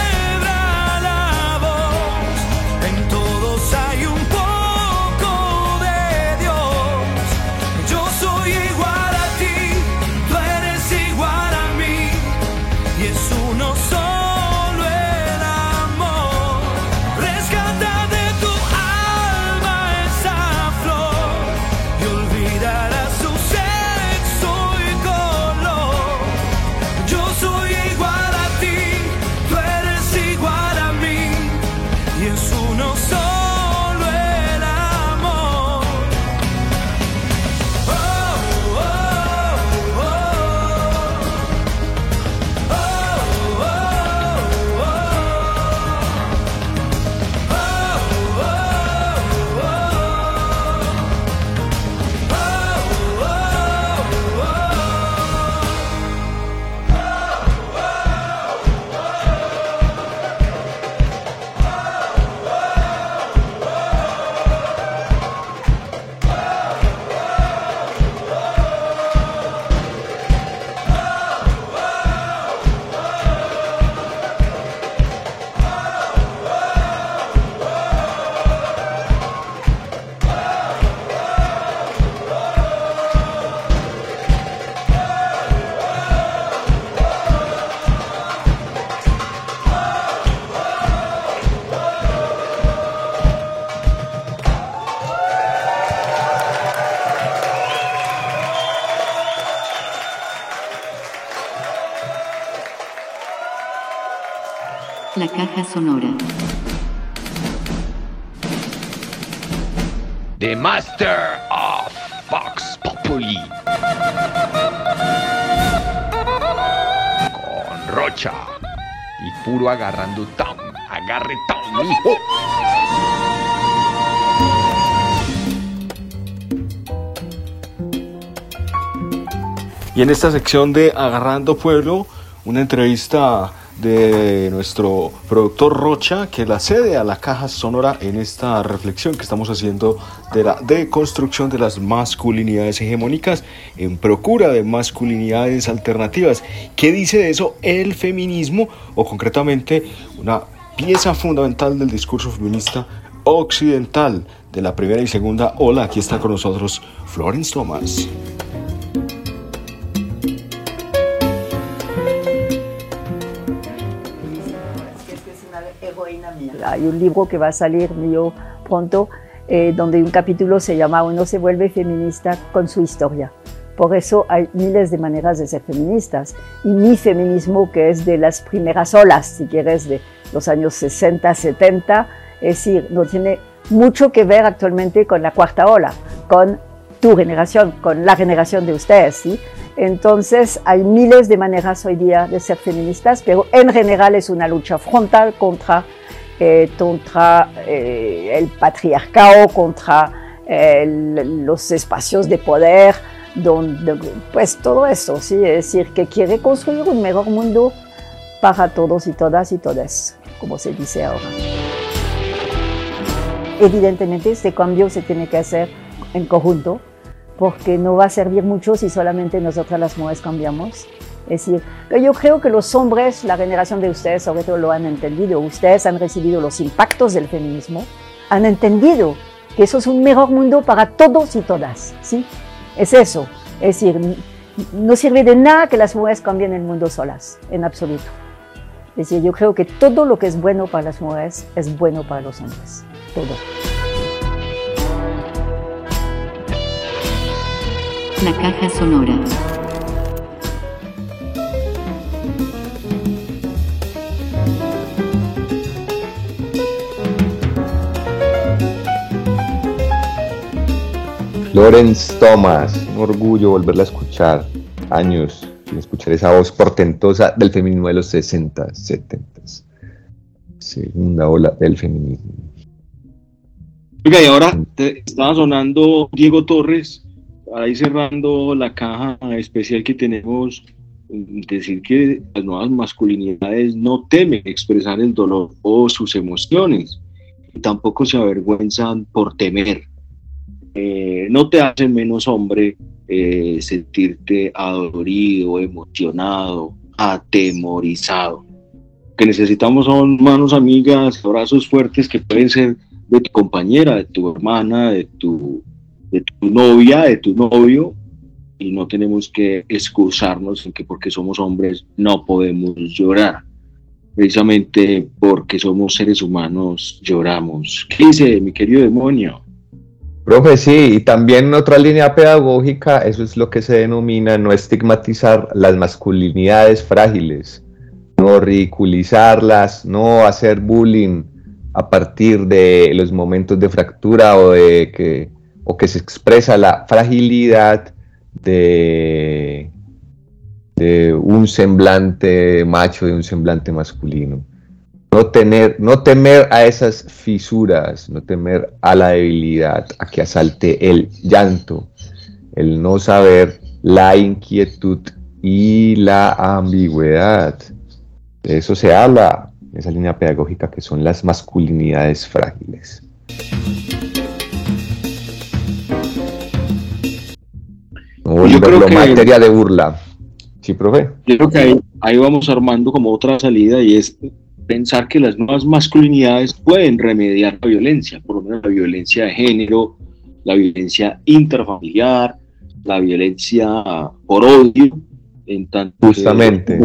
caja 105.61 105.73
sonora. 105.73 106.07
The 110.39 110.55
Master 110.55 111.39
of 111.51 111.93
Vox 112.29 112.79
Populi. 112.83 113.37
Con 117.31 117.95
Rocha. 117.95 118.33
Y 119.23 119.45
puro 119.45 119.69
agarrando 119.69 120.25
Tom. 120.37 120.57
Agarre 120.89 121.35
Tom, 121.47 121.85
hijo. 121.85 122.17
Y 129.93 130.01
en 130.01 130.09
esta 130.09 130.31
sección 130.31 130.73
de 130.73 130.93
Agarrando 130.95 131.57
Pueblo, 131.57 132.07
una 132.45 132.61
entrevista 132.61 133.51
de 133.81 134.49
nuestro 134.51 135.11
productor 135.27 135.75
Rocha 135.75 136.29
que 136.29 136.45
la 136.45 136.59
cede 136.59 136.97
a 136.97 137.03
la 137.03 137.17
caja 137.17 137.47
sonora 137.47 137.97
en 137.99 138.17
esta 138.17 138.61
reflexión 138.61 139.15
que 139.15 139.23
estamos 139.23 139.49
haciendo 139.49 139.97
de 140.33 140.43
la 140.43 140.57
deconstrucción 140.61 141.49
de 141.49 141.57
las 141.57 141.79
masculinidades 141.79 142.79
hegemónicas 142.79 143.43
en 143.77 143.97
procura 143.97 144.49
de 144.49 144.63
masculinidades 144.63 145.67
alternativas. 145.67 146.43
¿Qué 146.75 146.91
dice 146.91 147.17
de 147.17 147.31
eso 147.31 147.55
el 147.61 147.95
feminismo 147.95 148.69
o 148.95 149.03
concretamente 149.03 149.83
una 150.19 150.41
pieza 150.77 151.13
fundamental 151.15 151.79
del 151.79 151.89
discurso 151.89 152.29
feminista 152.29 152.87
occidental 153.23 154.25
de 154.51 154.61
la 154.61 154.75
primera 154.75 155.01
y 155.01 155.07
segunda 155.07 155.55
ola? 155.57 155.83
Aquí 155.83 155.99
está 155.99 156.19
con 156.19 156.31
nosotros 156.31 156.81
Florence 157.07 157.53
Thomas. 157.53 158.07
Hay 166.63 166.85
un 166.85 166.99
libro 166.99 167.27
que 167.27 167.37
va 167.37 167.47
a 167.47 167.51
salir 167.51 167.91
mío 167.91 168.33
pronto, 168.63 169.09
eh, 169.47 169.73
donde 169.75 170.01
un 170.01 170.11
capítulo 170.11 170.59
se 170.59 170.77
llama 170.77 171.03
Uno 171.03 171.25
se 171.25 171.37
vuelve 171.37 171.69
feminista 171.69 172.37
con 172.51 172.67
su 172.67 172.81
historia. 172.81 173.31
Por 173.75 173.95
eso 173.95 174.25
hay 174.29 174.49
miles 174.53 174.91
de 174.91 174.97
maneras 174.97 175.39
de 175.39 175.47
ser 175.47 175.61
feministas. 175.61 176.35
Y 176.63 176.69
mi 176.69 176.97
feminismo, 176.97 177.71
que 177.71 177.89
es 177.89 178.05
de 178.05 178.17
las 178.17 178.41
primeras 178.41 178.93
olas, 178.93 179.25
si 179.25 179.45
quieres, 179.47 179.87
de 179.87 180.01
los 180.33 180.47
años 180.47 180.73
60, 180.75 181.33
70, 181.33 182.07
es 182.41 182.57
decir, 182.57 182.87
no 182.91 183.05
tiene 183.05 183.39
mucho 183.69 184.11
que 184.11 184.23
ver 184.23 184.45
actualmente 184.45 185.05
con 185.05 185.21
la 185.21 185.31
cuarta 185.31 185.65
ola, 185.67 185.93
con 186.27 186.59
tu 186.99 187.15
generación, 187.15 187.71
con 187.81 188.05
la 188.05 188.15
generación 188.15 188.65
de 188.65 188.73
ustedes, 188.73 189.15
¿sí? 189.15 189.39
Entonces 189.77 190.59
hay 190.65 190.83
miles 190.83 191.27
de 191.27 191.37
maneras 191.37 191.85
hoy 191.85 191.95
día 191.95 192.27
de 192.27 192.39
ser 192.39 192.57
feministas, 192.57 193.23
pero 193.25 193.45
en 193.51 193.69
general 193.69 194.15
es 194.15 194.29
una 194.29 194.47
lucha 194.47 194.77
frontal 194.77 195.33
contra, 195.33 195.85
eh, 196.43 196.71
contra 196.75 197.51
eh, 197.67 198.35
el 198.35 198.47
patriarcado, 198.47 199.47
contra 199.49 200.39
eh, 200.47 201.13
los 201.23 201.69
espacios 201.69 202.27
de 202.27 202.39
poder, 202.39 202.95
donde, 203.35 203.93
pues 204.33 204.57
todo 204.57 204.87
eso, 204.87 205.21
¿sí? 205.21 205.35
es 205.35 205.41
decir, 205.71 205.93
que 205.93 206.07
quiere 206.07 206.39
construir 206.39 206.81
un 206.89 206.99
mejor 206.99 207.27
mundo 207.27 207.71
para 208.41 208.69
todos 208.69 209.05
y 209.05 209.13
todas 209.13 209.51
y 209.51 209.59
todas, 209.59 210.17
como 210.39 210.57
se 210.57 210.73
dice 210.73 211.03
ahora. 211.03 211.29
Evidentemente 213.59 214.31
este 214.31 214.51
cambio 214.51 214.89
se 214.89 215.03
tiene 215.03 215.27
que 215.27 215.37
hacer 215.37 215.69
en 216.15 216.25
conjunto, 216.25 216.81
porque 217.37 217.77
no 217.77 217.97
va 217.97 218.05
a 218.05 218.09
servir 218.09 218.41
mucho 218.41 218.73
si 218.73 218.89
solamente 218.89 219.39
nosotras 219.41 219.79
las 219.79 219.95
mujeres 219.95 220.21
cambiamos. 220.21 220.87
Es 221.31 221.45
decir, 221.45 221.63
pero 221.87 222.01
yo 222.01 222.11
creo 222.11 222.41
que 222.41 222.49
los 222.49 222.75
hombres, 222.75 223.23
la 223.23 223.37
generación 223.37 223.79
de 223.79 223.89
ustedes 223.89 224.21
sobre 224.21 224.43
todo 224.43 224.57
lo 224.57 224.69
han 224.73 224.85
entendido, 224.85 225.39
ustedes 225.39 225.85
han 225.85 225.97
recibido 225.97 226.41
los 226.41 226.59
impactos 226.59 227.13
del 227.13 227.29
feminismo, 227.29 227.85
han 228.29 228.45
entendido 228.45 229.15
que 229.55 229.63
eso 229.63 229.77
es 229.77 229.87
un 229.87 230.03
mejor 230.03 230.29
mundo 230.29 230.61
para 230.61 230.89
todos 230.89 231.33
y 231.37 231.41
todas, 231.41 231.95
¿sí? 232.01 232.25
Es 232.75 232.91
eso, 232.91 233.29
es 233.61 233.79
decir, 233.79 234.17
no 234.73 234.97
sirve 234.97 235.23
de 235.23 235.37
nada 235.37 235.67
que 235.67 235.77
las 235.77 235.95
mujeres 235.95 236.19
cambien 236.19 236.51
el 236.51 236.63
mundo 236.63 236.89
solas, 236.89 237.39
en 237.49 237.63
absoluto. 237.63 238.03
Es 238.97 239.07
decir, 239.07 239.23
yo 239.23 239.31
creo 239.31 239.55
que 239.55 239.63
todo 239.63 240.03
lo 240.03 240.19
que 240.19 240.27
es 240.27 240.39
bueno 240.39 240.67
para 240.67 240.83
las 240.83 240.99
mujeres 240.99 241.47
es 241.55 241.77
bueno 241.77 242.05
para 242.05 242.19
los 242.19 242.41
hombres, 242.41 242.83
todo. 243.15 243.37
La 248.21 248.33
caja 248.33 248.69
sonora. 248.69 249.60
Lawrence 261.53 262.13
Thomas, 262.19 262.87
un 262.95 263.01
orgullo 263.01 263.51
volverla 263.51 263.83
a 263.83 263.85
escuchar. 263.85 264.45
Años 264.89 265.47
sin 265.67 265.77
escuchar 265.77 266.13
esa 266.13 266.35
voz 266.37 266.51
portentosa 266.51 267.33
del 267.37 267.49
feminismo 267.51 267.87
de 267.87 267.93
los 267.95 268.07
60, 268.07 268.73
70. 268.73 269.41
Segunda 270.59 271.27
ola 271.29 271.55
del 271.59 271.77
feminismo. 271.77 272.31
Oiga, 274.05 274.21
y 274.21 274.25
ahora 274.25 274.57
te- 274.75 274.99
estaba 275.05 275.35
sonando 275.35 276.09
Diego 276.13 276.45
Torres, 276.45 277.05
ahí 277.55 277.75
cerrando 277.75 278.55
la 278.55 278.73
caja 278.73 279.17
especial 279.37 279.83
que 279.83 279.93
tenemos, 279.93 280.63
mm, 281.09 281.41
decir 281.41 281.81
que 281.81 282.21
las 282.33 282.43
nuevas 282.43 282.69
masculinidades 282.69 283.75
no 283.75 284.05
temen 284.09 284.41
expresar 284.45 284.99
el 284.99 285.13
dolor 285.13 285.51
o 285.61 285.87
sus 285.89 286.15
emociones, 286.15 286.99
y 287.53 287.59
tampoco 287.59 288.05
se 288.05 288.17
avergüenzan 288.17 289.05
por 289.05 289.35
temer. 289.35 289.83
Eh, 290.73 291.27
no 291.29 291.49
te 291.49 291.61
hace 291.61 291.87
menos 291.87 292.27
hombre 292.27 292.77
eh, 293.07 293.57
sentirte 293.61 294.51
adolorido, 294.53 295.59
emocionado, 295.59 296.73
atemorizado. 296.97 298.45
Que 299.17 299.25
necesitamos 299.25 299.85
son 299.85 300.21
manos 300.21 300.53
amigas, 300.53 301.23
abrazos 301.23 301.67
fuertes 301.67 302.07
que 302.07 302.19
pueden 302.19 302.49
ser 302.49 302.77
de 303.09 303.21
tu 303.21 303.31
compañera, 303.31 303.95
de 303.95 304.05
tu 304.05 304.31
hermana, 304.31 304.91
de 304.91 305.03
tu, 305.03 305.61
de 306.09 306.21
tu 306.21 306.49
novia, 306.49 307.01
de 307.01 307.17
tu 307.17 307.35
novio, 307.35 307.93
y 308.57 308.71
no 308.71 308.87
tenemos 308.87 309.29
que 309.29 309.65
excusarnos 309.67 310.65
en 310.65 310.71
que 310.71 310.85
porque 310.85 311.11
somos 311.11 311.39
hombres 311.39 311.85
no 311.97 312.25
podemos 312.25 312.75
llorar. 312.77 313.43
Precisamente 314.15 315.07
porque 315.19 315.57
somos 315.59 315.95
seres 315.95 316.21
humanos 316.21 316.99
lloramos. 317.01 317.87
¿Qué 317.89 318.05
dice 318.07 318.39
mi 318.39 318.51
querido 318.51 318.81
demonio? 318.81 319.41
Profe, 320.23 320.55
sí, 320.55 320.95
y 320.97 320.99
también 320.99 321.45
en 321.45 321.53
otra 321.55 321.79
línea 321.79 322.13
pedagógica, 322.13 322.99
eso 322.99 323.23
es 323.23 323.35
lo 323.37 323.49
que 323.49 323.61
se 323.61 323.79
denomina 323.79 324.37
no 324.37 324.51
estigmatizar 324.51 325.47
las 325.55 325.75
masculinidades 325.75 326.83
frágiles, 326.83 327.63
no 328.17 328.39
ridiculizarlas, 328.39 329.83
no 329.83 330.25
hacer 330.25 330.59
bullying 330.59 331.23
a 331.73 331.89
partir 331.89 332.45
de 332.45 332.91
los 332.93 333.11
momentos 333.11 333.59
de 333.59 333.69
fractura 333.69 334.37
o 334.37 334.51
de 334.51 334.91
que, 334.95 335.29
o 335.63 335.75
que 335.75 335.87
se 335.87 335.97
expresa 335.97 336.55
la 336.55 336.85
fragilidad 336.87 337.91
de, 338.43 339.71
de 340.75 341.15
un 341.15 341.47
semblante 341.47 342.63
macho, 342.63 343.07
de 343.07 343.13
un 343.13 343.23
semblante 343.23 343.71
masculino. 343.71 344.43
No, 345.13 345.25
tener, 345.27 345.75
no 345.77 346.03
temer 346.03 346.47
a 346.51 346.63
esas 346.63 347.03
fisuras, 347.03 348.09
no 348.09 348.21
temer 348.23 348.73
a 348.81 348.95
la 348.95 349.09
debilidad, 349.09 349.85
a 349.99 350.05
que 350.05 350.21
asalte 350.21 350.89
el 350.89 351.09
llanto, 351.21 351.89
el 352.55 352.81
no 352.81 352.97
saber, 352.97 353.59
la 353.83 354.15
inquietud 354.15 354.99
y 355.41 355.97
la 355.97 356.31
ambigüedad. 356.31 357.59
De 358.41 358.57
eso 358.57 358.73
se 358.73 358.95
habla 358.95 359.51
en 359.73 359.79
esa 359.79 359.91
línea 359.91 360.17
pedagógica 360.17 360.71
que 360.71 360.79
son 360.79 361.03
las 361.03 361.25
masculinidades 361.25 362.25
frágiles. 362.25 363.03
No 368.23 368.47
Yo 368.47 368.61
creo 368.61 368.85
que- 368.85 368.93
materia 368.93 369.39
de 369.39 369.49
burla. 369.49 369.99
Sí, 370.61 370.73
profe. 370.73 371.09
Yo 371.25 371.37
creo 371.37 371.49
que 371.49 371.57
ahí, 371.57 371.79
ahí 371.99 372.17
vamos 372.17 372.47
armando 372.47 372.91
como 372.93 373.11
otra 373.11 373.37
salida 373.39 373.81
y 373.81 373.95
es 373.97 374.15
pensar 374.71 375.07
que 375.07 375.19
las 375.19 375.37
nuevas 375.37 375.65
masculinidades 375.65 376.53
pueden 376.53 376.97
remediar 376.97 377.57
la 377.61 377.67
violencia, 377.67 378.19
por 378.21 378.37
lo 378.37 378.41
menos 378.43 378.61
la 378.63 378.69
violencia 378.69 379.25
de 379.25 379.31
género, 379.31 379.97
la 380.43 380.55
violencia 380.55 381.19
interfamiliar, 381.25 382.35
la 382.83 382.99
violencia 382.99 383.83
por 384.25 384.45
odio, 384.45 384.97
en 385.45 385.67
tanto 385.67 385.95
que- 385.99 386.07
Justamente. 386.07 386.79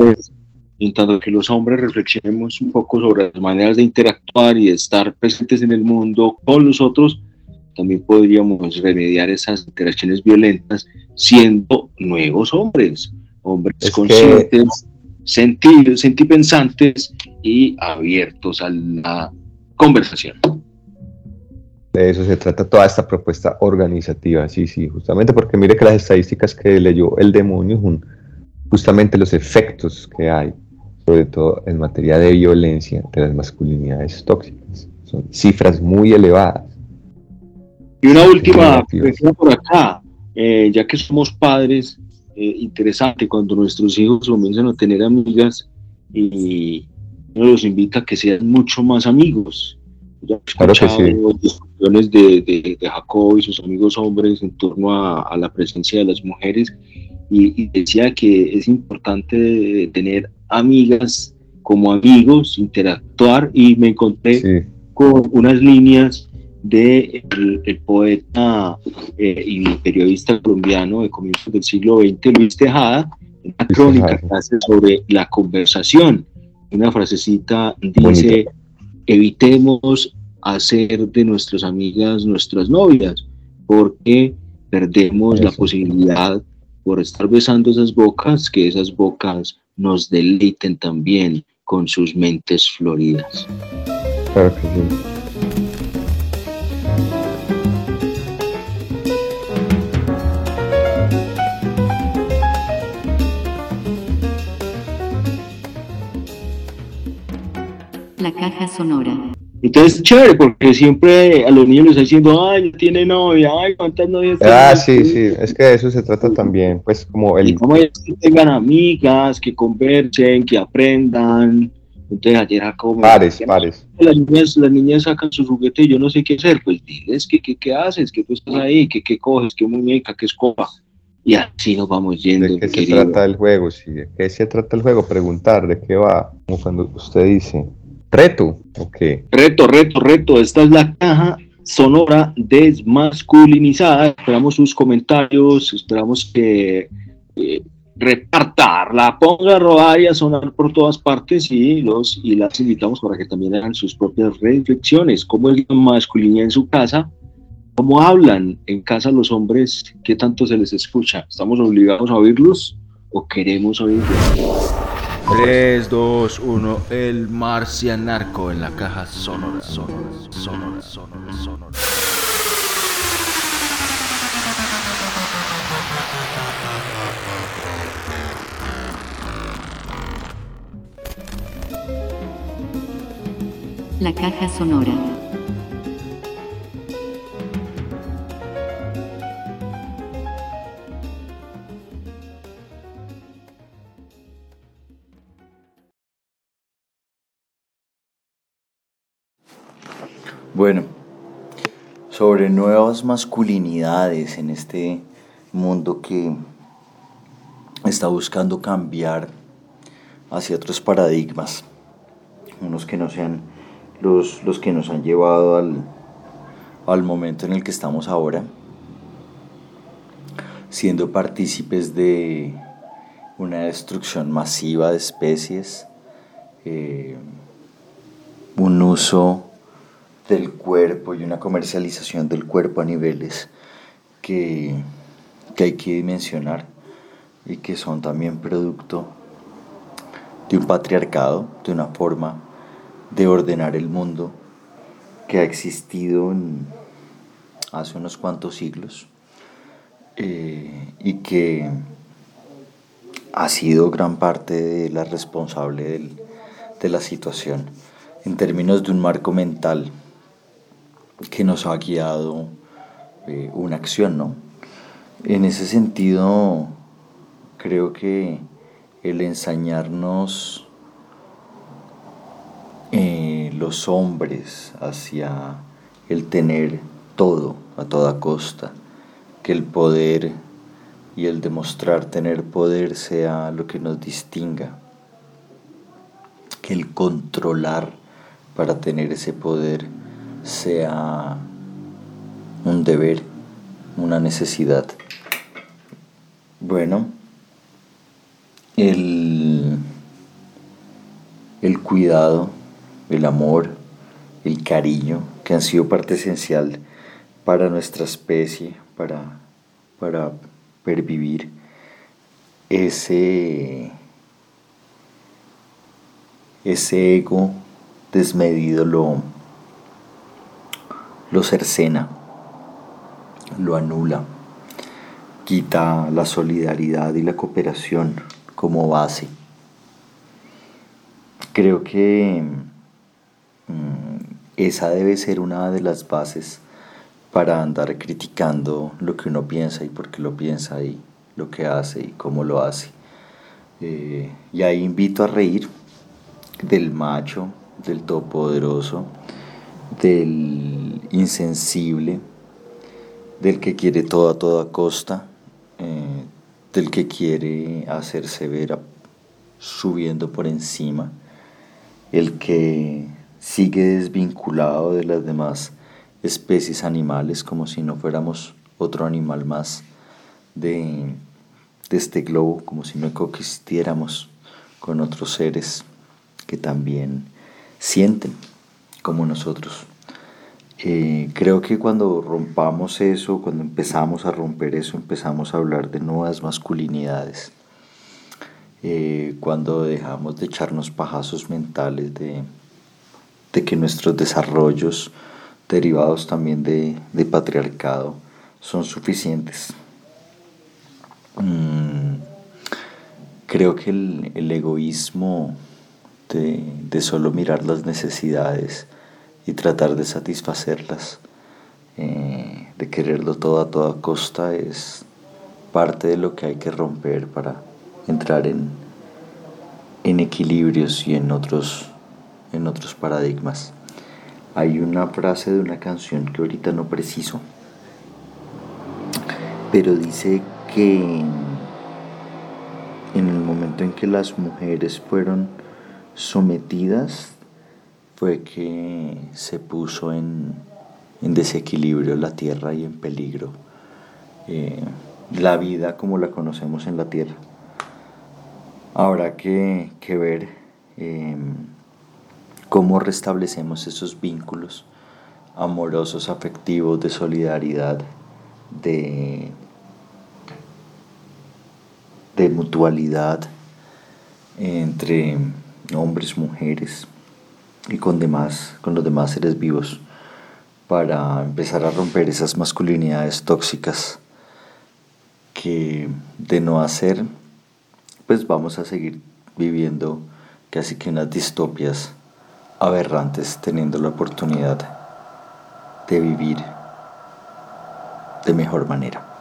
en 0.78 0.92
tanto 0.92 1.20
que 1.20 1.30
los 1.30 1.48
hombres 1.48 1.80
reflexionemos 1.80 2.60
un 2.60 2.72
poco 2.72 3.00
sobre 3.00 3.30
las 3.32 3.40
maneras 3.40 3.76
de 3.76 3.82
interactuar 3.84 4.58
y 4.58 4.66
de 4.66 4.72
estar 4.74 5.14
presentes 5.14 5.62
en 5.62 5.72
el 5.72 5.82
mundo 5.82 6.36
con 6.44 6.66
los 6.66 6.80
otros, 6.80 7.22
también 7.76 8.02
podríamos 8.06 8.76
remediar 8.82 9.30
esas 9.30 9.66
interacciones 9.68 10.22
violentas 10.24 10.86
siendo 11.14 11.90
nuevos 11.98 12.52
hombres, 12.52 13.12
hombres 13.42 13.76
Es 13.80 13.94
que- 13.94 14.64
sentidos, 15.26 16.00
sentipensantes 16.00 17.12
y 17.42 17.76
abiertos 17.80 18.62
a 18.62 18.70
la 18.70 19.30
conversación. 19.76 20.40
De 21.92 22.10
eso 22.10 22.24
se 22.24 22.36
trata 22.36 22.68
toda 22.68 22.86
esta 22.86 23.06
propuesta 23.06 23.56
organizativa, 23.60 24.48
sí, 24.48 24.66
sí, 24.66 24.88
justamente 24.88 25.32
porque 25.32 25.56
mire 25.56 25.76
que 25.76 25.84
las 25.84 25.94
estadísticas 25.94 26.54
que 26.54 26.78
leyó 26.80 27.16
el 27.18 27.32
demonio 27.32 27.80
son 27.80 28.04
justamente 28.70 29.18
los 29.18 29.32
efectos 29.32 30.08
que 30.16 30.30
hay, 30.30 30.52
sobre 31.06 31.24
todo 31.24 31.62
en 31.66 31.78
materia 31.78 32.18
de 32.18 32.32
violencia 32.32 33.02
de 33.12 33.20
las 33.22 33.34
masculinidades 33.34 34.24
tóxicas. 34.24 34.88
Son 35.04 35.24
cifras 35.32 35.80
muy 35.80 36.12
elevadas. 36.12 36.64
Y 38.02 38.08
una 38.08 38.24
última 38.24 38.84
por 39.36 39.52
acá, 39.52 40.02
eh, 40.34 40.70
ya 40.72 40.86
que 40.86 40.96
somos 40.96 41.32
padres, 41.32 41.98
eh, 42.36 42.54
interesante 42.60 43.26
cuando 43.28 43.56
nuestros 43.56 43.98
hijos 43.98 44.28
comienzan 44.28 44.68
a 44.68 44.74
tener 44.74 45.02
amigas 45.02 45.68
y 46.12 46.86
uno 47.34 47.46
los 47.52 47.64
invita 47.64 47.98
a 48.00 48.04
que 48.04 48.16
sean 48.16 48.46
mucho 48.48 48.82
más 48.82 49.06
amigos. 49.06 49.78
Ya 50.22 50.38
Claro 50.56 50.72
que 50.72 50.84
escuchado 50.86 51.38
discusiones 51.42 52.10
de, 52.10 52.40
de- 52.42 52.76
de 52.80 52.88
Jacob 52.88 53.38
y 53.38 53.42
sus 53.42 53.60
amigos 53.60 53.96
hombres 53.98 54.42
en 54.42 54.50
torno 54.56 54.92
a, 54.92 55.22
a 55.22 55.36
la 55.36 55.52
presencia 55.52 55.98
de 56.00 56.04
las 56.06 56.24
mujeres 56.24 56.72
y, 57.30 57.62
y 57.62 57.68
decía 57.68 58.12
que 58.14 58.56
es 58.58 58.66
importante 58.68 59.90
tener 59.92 60.30
amigas 60.48 61.34
como 61.62 61.92
amigos, 61.92 62.58
interactuar 62.58 63.50
y 63.52 63.76
me 63.76 63.88
encontré 63.88 64.40
con 64.94 65.28
unas 65.32 65.60
líneas 65.60 66.25
de 66.68 67.24
el, 67.64 67.80
poeta 67.80 68.76
eh, 69.18 69.44
y 69.46 69.68
periodista 69.76 70.40
colombiano 70.40 71.02
de 71.02 71.10
comienzos 71.10 71.52
del 71.52 71.62
siglo 71.62 72.00
XX, 72.00 72.38
Luis 72.38 72.56
Tejada, 72.56 73.08
una 73.44 73.68
crónica 73.68 74.18
que 74.18 74.26
hace 74.30 74.56
sobre 74.66 75.02
la 75.08 75.28
conversación. 75.28 76.26
Una 76.72 76.90
frasecita 76.90 77.76
dice, 77.80 78.46
evitemos 79.06 80.12
hacer 80.42 81.08
de 81.08 81.24
nuestras 81.24 81.62
amigas 81.62 82.24
nuestras 82.24 82.68
novias, 82.68 83.14
porque 83.66 84.34
perdemos 84.70 85.40
la 85.40 85.52
posibilidad 85.52 86.42
por 86.82 87.00
estar 87.00 87.28
besando 87.28 87.70
esas 87.70 87.94
bocas, 87.94 88.50
que 88.50 88.68
esas 88.68 88.94
bocas 88.94 89.58
nos 89.76 90.10
deleiten 90.10 90.76
también 90.76 91.44
con 91.64 91.86
sus 91.86 92.14
mentes 92.14 92.68
floridas. 92.70 93.46
Claro 94.32 94.54
que 94.54 94.60
sí. 94.62 95.15
La 108.26 108.32
caja 108.32 108.66
sonora. 108.66 109.16
Entonces, 109.62 110.02
chévere, 110.02 110.34
porque 110.34 110.74
siempre 110.74 111.46
a 111.46 111.50
los 111.52 111.68
niños 111.68 111.84
les 111.84 111.90
está 111.92 112.00
diciendo, 112.00 112.48
ay, 112.50 112.72
tiene 112.72 113.06
novia, 113.06 113.52
ay, 113.60 113.76
cuántas 113.76 114.08
novias 114.08 114.40
Ah, 114.42 114.74
tiene?". 114.84 115.04
sí, 115.04 115.12
sí, 115.12 115.34
es 115.40 115.54
que 115.54 115.62
de 115.62 115.74
eso 115.74 115.92
se 115.92 116.02
trata 116.02 116.32
también, 116.32 116.80
pues 116.84 117.06
como 117.06 117.38
el... 117.38 117.54
Como 117.54 117.76
ellos 117.76 117.92
que 118.04 118.14
tengan 118.14 118.48
amigas, 118.48 119.40
que 119.40 119.54
conversen, 119.54 120.42
que 120.42 120.58
aprendan. 120.58 121.70
Entonces, 122.10 122.40
ayer 122.40 122.62
Jacobo 122.64 122.96
me 122.96 123.02
Pares, 123.02 123.40
pares. 123.46 123.86
Las 124.00 124.16
niñas, 124.16 124.56
las 124.56 124.72
niñas 124.72 125.04
sacan 125.04 125.30
su 125.30 125.46
juguete 125.46 125.82
y 125.82 125.88
yo 125.90 125.98
no 126.00 126.10
sé 126.10 126.24
qué 126.24 126.34
hacer. 126.34 126.60
Pues 126.64 126.84
diles 126.84 127.28
que, 127.28 127.38
que, 127.40 127.54
qué 127.54 127.72
haces, 127.76 128.10
que 128.10 128.24
tú 128.24 128.32
estás 128.34 128.56
ahí, 128.56 128.88
que 128.88 129.04
qué 129.04 129.16
coges, 129.18 129.54
qué 129.54 129.68
muñeca, 129.68 130.16
qué 130.18 130.26
escoba. 130.26 130.68
Y 131.24 131.34
así 131.34 131.76
nos 131.76 131.88
vamos 131.88 132.20
yendo. 132.20 132.48
¿De 132.48 132.58
qué 132.58 132.68
se 132.68 132.74
querido. 132.74 133.04
trata 133.04 133.24
el 133.24 133.36
juego? 133.36 133.70
Sí, 133.70 133.92
¿de 133.92 134.08
qué 134.18 134.28
se 134.28 134.46
trata 134.46 134.74
el 134.76 134.82
juego? 134.82 135.06
Preguntar, 135.06 135.68
¿de 135.68 135.78
qué 135.80 135.94
va? 135.94 136.32
Como 136.46 136.60
cuando 136.60 136.90
usted 136.94 137.24
dice, 137.24 137.64
reto, 138.16 138.58
ok. 138.78 138.96
Reto, 139.30 139.66
reto, 139.66 140.00
reto. 140.00 140.40
Esta 140.40 140.62
es 140.62 140.70
la 140.70 140.94
caja 140.94 141.36
sonora 141.62 142.32
desmasculinizada. 142.36 144.08
Esperamos 144.08 144.54
sus 144.54 144.74
comentarios, 144.74 145.72
esperamos 145.74 146.30
que 146.32 146.88
eh, 147.36 147.62
repartarla, 147.96 149.18
ponga 149.18 149.56
a 149.56 149.58
rodar 149.58 150.00
y 150.00 150.06
a 150.06 150.14
sonar 150.14 150.52
por 150.52 150.72
todas 150.72 150.98
partes 150.98 151.50
y 151.50 151.82
los 151.82 152.20
y 152.22 152.36
las 152.36 152.58
invitamos 152.60 153.00
para 153.00 153.16
que 153.16 153.26
también 153.26 153.54
hagan 153.54 153.74
sus 153.74 153.94
propias 153.94 154.38
reflexiones. 154.40 155.24
¿Cómo 155.24 155.50
es 155.50 155.64
la 155.68 155.74
masculinidad 155.74 156.44
en 156.44 156.50
su 156.50 156.68
casa? 156.68 157.10
¿Cómo 157.74 158.00
hablan 158.00 158.58
en 158.66 158.80
casa 158.80 159.10
los 159.10 159.30
hombres? 159.30 159.94
¿Qué 160.02 160.16
tanto 160.16 160.46
se 160.46 160.56
les 160.56 160.72
escucha? 160.72 161.26
¿Estamos 161.28 161.60
obligados 161.60 162.10
a 162.10 162.16
oírlos 162.16 162.78
o 163.10 163.26
queremos 163.28 163.80
oírlos? 163.80 164.85
3, 165.28 165.90
2, 165.90 166.38
1, 166.38 166.80
el 166.90 167.28
marcianarco 167.28 168.52
en 168.52 168.60
la 168.60 168.70
caja 168.70 169.06
sonora, 169.06 169.60
sonora, 169.60 170.08
sonora, 170.30 170.82
sonora, 170.82 171.32
sonora. 171.32 171.66
La 183.98 184.14
caja 184.14 184.48
sonora. 184.48 185.15
Bueno, 200.56 200.84
sobre 202.08 202.48
nuevas 202.48 203.04
masculinidades 203.04 204.38
en 204.38 204.48
este 204.48 205.02
mundo 205.52 206.00
que 206.00 206.34
está 207.84 208.06
buscando 208.06 208.62
cambiar 208.62 209.28
hacia 210.30 210.56
otros 210.56 210.80
paradigmas, 210.80 211.62
unos 212.62 212.86
que 212.86 212.96
no 212.96 213.10
sean 213.10 213.42
los, 214.00 214.44
los 214.44 214.58
que 214.58 214.72
nos 214.72 214.88
han 214.88 215.02
llevado 215.02 215.56
al, 215.56 215.84
al 216.86 217.02
momento 217.02 217.44
en 217.44 217.52
el 217.52 217.62
que 217.62 217.70
estamos 217.70 218.08
ahora, 218.08 218.42
siendo 220.70 221.12
partícipes 221.12 221.94
de 221.94 222.54
una 223.36 223.58
destrucción 223.64 224.32
masiva 224.32 224.90
de 224.90 224.96
especies, 224.96 225.86
eh, 226.64 227.18
un 228.56 228.80
uso 228.80 229.50
del 230.28 230.52
cuerpo 230.52 231.14
y 231.14 231.22
una 231.22 231.38
comercialización 231.38 232.28
del 232.28 232.46
cuerpo 232.46 232.80
a 232.80 232.84
niveles 232.84 233.48
que, 234.22 234.74
que 235.54 235.64
hay 235.64 235.72
que 235.72 235.92
dimensionar 235.94 236.66
y 237.44 237.58
que 237.58 237.76
son 237.76 238.02
también 238.02 238.38
producto 238.38 239.06
de 240.48 240.58
un 240.58 240.66
patriarcado, 240.66 241.48
de 241.64 241.72
una 241.72 241.86
forma 241.86 242.42
de 243.10 243.26
ordenar 243.26 243.76
el 243.76 243.88
mundo 243.88 244.32
que 245.28 245.38
ha 245.38 245.42
existido 245.42 246.34
hace 247.72 247.98
unos 247.98 248.16
cuantos 248.16 248.56
siglos 248.56 249.08
eh, 250.16 250.94
y 250.98 251.14
que 251.14 251.70
ha 253.32 253.48
sido 253.48 253.90
gran 253.90 254.16
parte 254.16 254.54
de 254.54 254.90
la 254.90 255.04
responsable 255.04 256.10
de 256.80 256.88
la 256.88 257.00
situación 257.00 257.66
en 258.24 258.36
términos 258.36 258.82
de 258.82 258.90
un 258.92 259.00
marco 259.00 259.32
mental 259.32 259.90
que 261.30 261.44
nos 261.44 261.66
ha 261.66 261.76
guiado 261.76 262.48
eh, 263.26 263.50
una 263.54 263.76
acción, 263.76 264.18
¿no? 264.18 264.34
En 265.24 265.44
ese 265.44 265.66
sentido, 265.66 266.68
creo 267.56 267.92
que 267.92 268.38
el 269.02 269.20
ensañarnos 269.20 270.66
eh, 272.92 273.50
los 273.56 273.88
hombres 273.88 274.72
hacia 274.80 275.56
el 276.08 276.26
tener 276.26 276.80
todo 277.16 277.56
a 277.76 277.84
toda 277.84 278.20
costa, 278.20 278.72
que 279.42 279.52
el 279.52 279.64
poder 279.64 280.32
y 281.16 281.26
el 281.26 281.40
demostrar 281.40 282.04
tener 282.04 282.44
poder 282.44 282.94
sea 282.94 283.50
lo 283.50 283.66
que 283.66 283.78
nos 283.78 283.98
distinga, 284.00 284.78
que 286.60 286.74
el 286.74 286.92
controlar 286.92 287.92
para 288.54 288.80
tener 288.80 289.12
ese 289.12 289.32
poder 289.32 289.86
sea 290.46 291.36
un 292.64 292.84
deber, 292.84 293.22
una 293.96 294.20
necesidad. 294.20 294.86
Bueno, 296.60 297.08
el, 298.76 299.76
el 301.62 301.80
cuidado, 301.80 302.50
el 303.10 303.24
amor, 303.24 303.70
el 304.44 304.62
cariño, 304.62 305.22
que 305.42 305.54
han 305.54 305.62
sido 305.62 305.88
parte 305.88 306.14
esencial 306.14 306.78
para 307.44 307.68
nuestra 307.68 308.04
especie, 308.04 308.76
para, 308.96 309.40
para 309.98 310.32
pervivir, 310.84 311.50
ese, 312.68 313.90
ese 316.64 317.16
ego 317.16 317.50
desmedido 318.12 318.84
lo, 318.84 319.22
lo 321.30 321.42
cercena, 321.42 322.08
lo 323.58 323.76
anula, 323.76 324.22
quita 325.44 326.10
la 326.10 326.24
solidaridad 326.24 327.14
y 327.14 327.22
la 327.22 327.36
cooperación 327.36 328.22
como 328.54 328.88
base. 328.88 329.28
Creo 331.52 331.82
que 331.84 332.44
mm, 333.66 334.16
esa 334.56 334.90
debe 334.90 335.16
ser 335.16 335.40
una 335.40 335.70
de 335.70 335.80
las 335.80 336.06
bases 336.06 336.60
para 337.32 337.62
andar 337.62 337.98
criticando 337.98 338.92
lo 338.98 339.16
que 339.16 339.28
uno 339.28 339.46
piensa 339.46 339.84
y 339.84 339.88
por 339.88 340.08
qué 340.08 340.22
lo 340.22 340.36
piensa 340.36 340.82
y 340.82 341.00
lo 341.36 341.50
que 341.50 341.66
hace 341.66 342.00
y 342.00 342.14
cómo 342.16 342.44
lo 342.44 342.62
hace. 342.62 342.90
Eh, 343.80 344.30
y 344.52 344.62
ahí 344.62 344.82
invito 344.82 345.22
a 345.22 345.26
reír 345.26 345.68
del 346.62 346.90
macho, 346.90 347.48
del 347.84 348.02
todopoderoso, 348.02 349.04
del 350.00 351.00
insensible, 351.10 352.20
del 353.40 353.60
que 353.60 353.76
quiere 353.76 354.02
todo 354.02 354.30
a 354.30 354.38
toda 354.38 354.70
costa, 354.70 355.26
eh, 355.78 356.24
del 356.72 356.90
que 356.90 357.06
quiere 357.06 357.86
hacerse 357.88 358.48
ver 358.48 358.78
subiendo 359.58 360.32
por 360.32 360.46
encima, 360.46 361.12
el 362.12 362.38
que 362.38 363.08
sigue 363.40 363.82
desvinculado 363.82 364.92
de 364.92 365.04
las 365.04 365.24
demás 365.24 365.72
especies 366.22 366.84
animales 366.84 367.44
como 367.44 367.66
si 367.66 367.82
no 367.82 367.96
fuéramos 367.96 368.54
otro 368.78 369.06
animal 369.06 369.44
más 369.44 369.82
de, 370.54 371.14
de 371.88 371.96
este 371.96 372.22
globo, 372.22 372.62
como 372.64 372.84
si 372.84 372.98
no 372.98 373.12
coexistiéramos 373.14 374.28
con 374.80 375.00
otros 375.00 375.34
seres 375.34 375.84
que 376.46 376.56
también 376.56 377.24
sienten 377.78 378.34
como 379.06 379.24
nosotros. 379.24 379.86
Eh, 380.78 381.30
creo 381.32 381.60
que 381.60 381.78
cuando 381.78 382.20
rompamos 382.20 383.00
eso, 383.00 383.40
cuando 383.40 383.62
empezamos 383.62 384.26
a 384.26 384.32
romper 384.32 384.74
eso, 384.74 384.96
empezamos 384.96 385.54
a 385.54 385.58
hablar 385.58 385.92
de 385.92 386.00
nuevas 386.00 386.42
masculinidades. 386.42 387.52
Eh, 388.82 389.36
cuando 389.38 389.84
dejamos 389.84 390.34
de 390.40 390.46
echarnos 390.46 390.90
pajazos 390.90 391.48
mentales 391.50 392.14
de, 392.14 392.42
de 393.52 393.64
que 393.64 393.76
nuestros 393.76 394.16
desarrollos 394.16 395.12
derivados 395.68 396.26
también 396.26 396.64
de, 396.64 396.96
patriarcado 397.30 398.16
son 398.58 398.82
suficientes. 398.82 399.72
Mm, 401.36 402.16
creo 403.46 403.76
que 403.76 403.90
el, 403.90 404.32
el 404.34 404.50
egoísmo 404.50 405.54
de, 406.28 406.60
de 406.90 407.00
solo 407.00 407.30
mirar 407.30 407.64
las 407.64 407.86
necesidades 407.86 408.88
y 409.46 409.52
tratar 409.52 409.94
de 409.94 410.04
satisfacerlas, 410.04 411.20
eh, 411.96 412.68
de 412.76 412.90
quererlo 412.90 413.36
todo 413.36 413.60
a 413.60 413.70
toda 413.70 414.00
costa, 414.00 414.54
es 414.54 415.04
parte 415.72 416.08
de 416.08 416.16
lo 416.16 416.34
que 416.34 416.46
hay 416.46 416.56
que 416.56 416.70
romper 416.70 417.28
para 417.28 417.62
entrar 418.08 418.46
en, 418.46 418.68
en 420.02 420.20
equilibrios 420.20 421.06
y 421.06 421.14
en 421.14 421.30
otros, 421.30 421.86
en 422.52 422.66
otros 422.66 422.94
paradigmas. 422.94 423.72
Hay 424.56 424.80
una 424.80 425.06
frase 425.08 425.52
de 425.52 425.60
una 425.60 425.78
canción 425.78 426.26
que 426.26 426.42
ahorita 426.42 426.72
no 426.72 426.86
preciso, 426.86 427.40
pero 429.70 429.94
dice 429.94 430.42
que 430.74 431.20
en 433.14 433.28
el 433.28 433.38
momento 433.38 433.84
en 433.84 433.92
que 433.92 434.06
las 434.06 434.38
mujeres 434.38 435.00
fueron 435.00 435.48
sometidas 436.14 437.35
fue 438.16 438.42
que 438.42 439.18
se 439.32 439.58
puso 439.58 440.12
en, 440.12 440.54
en 441.20 441.34
desequilibrio 441.34 442.16
la 442.16 442.30
tierra 442.30 442.72
y 442.72 442.84
en 442.84 442.94
peligro 442.94 443.52
eh, 444.48 444.82
la 445.38 445.58
vida 445.58 445.98
como 445.98 446.16
la 446.16 446.30
conocemos 446.30 446.86
en 446.86 446.96
la 446.96 447.10
tierra. 447.10 447.34
Habrá 448.94 449.36
que, 449.36 449.92
que 450.00 450.16
ver 450.16 450.48
eh, 450.96 451.36
cómo 452.70 452.98
restablecemos 453.00 453.86
esos 453.86 454.18
vínculos 454.18 454.86
amorosos, 455.54 456.30
afectivos, 456.30 457.00
de 457.00 457.10
solidaridad, 457.10 458.00
de, 458.82 459.50
de 462.34 462.48
mutualidad 462.48 463.40
entre 464.58 465.36
hombres, 465.94 466.38
mujeres 466.38 467.06
y 467.88 467.98
con, 467.98 468.18
demás, 468.18 468.74
con 468.80 468.94
los 468.94 469.04
demás 469.04 469.30
seres 469.30 469.58
vivos 469.58 470.00
para 470.88 471.42
empezar 471.42 471.84
a 471.84 471.90
romper 471.90 472.28
esas 472.28 472.56
masculinidades 472.56 473.42
tóxicas 473.42 474.18
que 475.54 476.08
de 476.38 476.60
no 476.60 476.80
hacer, 476.80 477.24
pues 478.26 478.46
vamos 478.46 478.78
a 478.78 478.84
seguir 478.84 479.20
viviendo 479.56 480.20
casi 480.70 480.96
que 480.96 481.10
unas 481.10 481.30
distopias 481.30 482.12
aberrantes 482.78 483.58
teniendo 483.60 483.98
la 483.98 484.08
oportunidad 484.08 484.78
de 486.08 486.20
vivir 486.20 486.58
de 488.44 488.54
mejor 488.54 488.86
manera. 488.86 489.35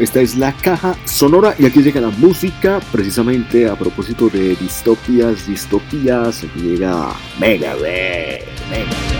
Esta 0.00 0.20
es 0.20 0.34
la 0.34 0.52
caja 0.54 0.96
sonora 1.04 1.54
y 1.58 1.66
aquí 1.66 1.82
llega 1.82 2.00
la 2.00 2.08
música 2.08 2.80
precisamente 2.90 3.68
a 3.68 3.76
propósito 3.76 4.30
de 4.30 4.56
distopias, 4.56 5.46
distopías. 5.46 6.42
Aquí 6.42 6.60
llega 6.60 7.12
Megadeth. 7.38 8.50
What 8.70 8.88
you 9.12 9.19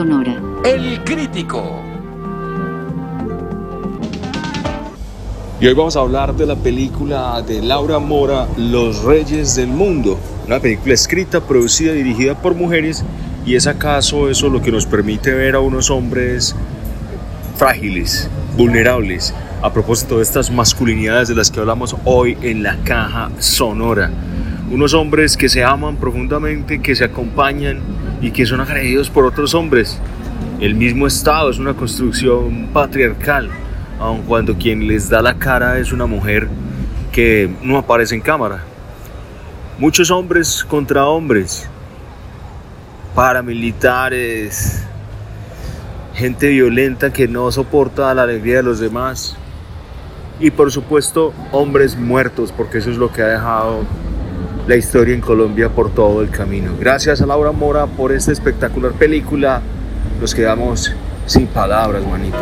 sonora. 0.00 0.34
El 0.64 1.04
crítico. 1.04 1.62
Y 5.60 5.66
hoy 5.66 5.74
vamos 5.74 5.94
a 5.94 6.00
hablar 6.00 6.34
de 6.34 6.46
la 6.46 6.56
película 6.56 7.42
de 7.42 7.60
Laura 7.60 7.98
Mora, 7.98 8.48
Los 8.56 9.04
Reyes 9.04 9.56
del 9.56 9.66
Mundo. 9.66 10.18
Una 10.46 10.58
película 10.58 10.94
escrita, 10.94 11.42
producida 11.42 11.92
y 11.92 11.96
dirigida 11.96 12.34
por 12.34 12.54
mujeres. 12.54 13.04
Y 13.44 13.56
es 13.56 13.66
acaso 13.66 14.30
eso 14.30 14.48
lo 14.48 14.62
que 14.62 14.72
nos 14.72 14.86
permite 14.86 15.34
ver 15.34 15.54
a 15.54 15.60
unos 15.60 15.90
hombres 15.90 16.56
frágiles, 17.56 18.30
vulnerables, 18.56 19.34
a 19.60 19.70
propósito 19.70 20.16
de 20.16 20.22
estas 20.22 20.50
masculinidades 20.50 21.28
de 21.28 21.34
las 21.34 21.50
que 21.50 21.60
hablamos 21.60 21.94
hoy 22.06 22.38
en 22.40 22.62
la 22.62 22.78
caja 22.84 23.30
sonora. 23.38 24.10
Unos 24.70 24.94
hombres 24.94 25.36
que 25.36 25.50
se 25.50 25.62
aman 25.62 25.96
profundamente, 25.96 26.80
que 26.80 26.96
se 26.96 27.04
acompañan 27.04 27.99
y 28.20 28.30
que 28.30 28.46
son 28.46 28.60
agredidos 28.60 29.10
por 29.10 29.24
otros 29.24 29.54
hombres. 29.54 29.98
El 30.60 30.74
mismo 30.74 31.06
Estado 31.06 31.50
es 31.50 31.58
una 31.58 31.74
construcción 31.74 32.68
patriarcal, 32.72 33.50
aun 33.98 34.22
cuando 34.22 34.56
quien 34.56 34.86
les 34.86 35.08
da 35.08 35.22
la 35.22 35.34
cara 35.34 35.78
es 35.78 35.92
una 35.92 36.06
mujer 36.06 36.48
que 37.12 37.50
no 37.62 37.78
aparece 37.78 38.14
en 38.14 38.20
cámara. 38.20 38.62
Muchos 39.78 40.10
hombres 40.10 40.64
contra 40.64 41.06
hombres, 41.06 41.68
paramilitares, 43.14 44.84
gente 46.14 46.48
violenta 46.48 47.12
que 47.12 47.26
no 47.26 47.50
soporta 47.50 48.12
la 48.14 48.22
alegría 48.22 48.56
de 48.56 48.62
los 48.62 48.78
demás 48.78 49.36
y 50.38 50.50
por 50.50 50.70
supuesto 50.70 51.32
hombres 51.52 51.96
muertos, 51.96 52.52
porque 52.52 52.78
eso 52.78 52.90
es 52.90 52.96
lo 52.96 53.12
que 53.12 53.22
ha 53.22 53.28
dejado 53.28 53.84
la 54.70 54.76
historia 54.76 55.16
en 55.16 55.20
Colombia 55.20 55.68
por 55.68 55.92
todo 55.92 56.22
el 56.22 56.30
camino. 56.30 56.76
Gracias 56.78 57.20
a 57.20 57.26
Laura 57.26 57.50
Mora 57.50 57.88
por 57.88 58.12
esta 58.12 58.30
espectacular 58.30 58.92
película. 58.92 59.60
Nos 60.20 60.32
quedamos 60.32 60.94
sin 61.26 61.48
palabras, 61.48 62.06
manito. 62.06 62.38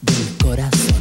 Del 0.00 0.36
corazón. 0.42 0.91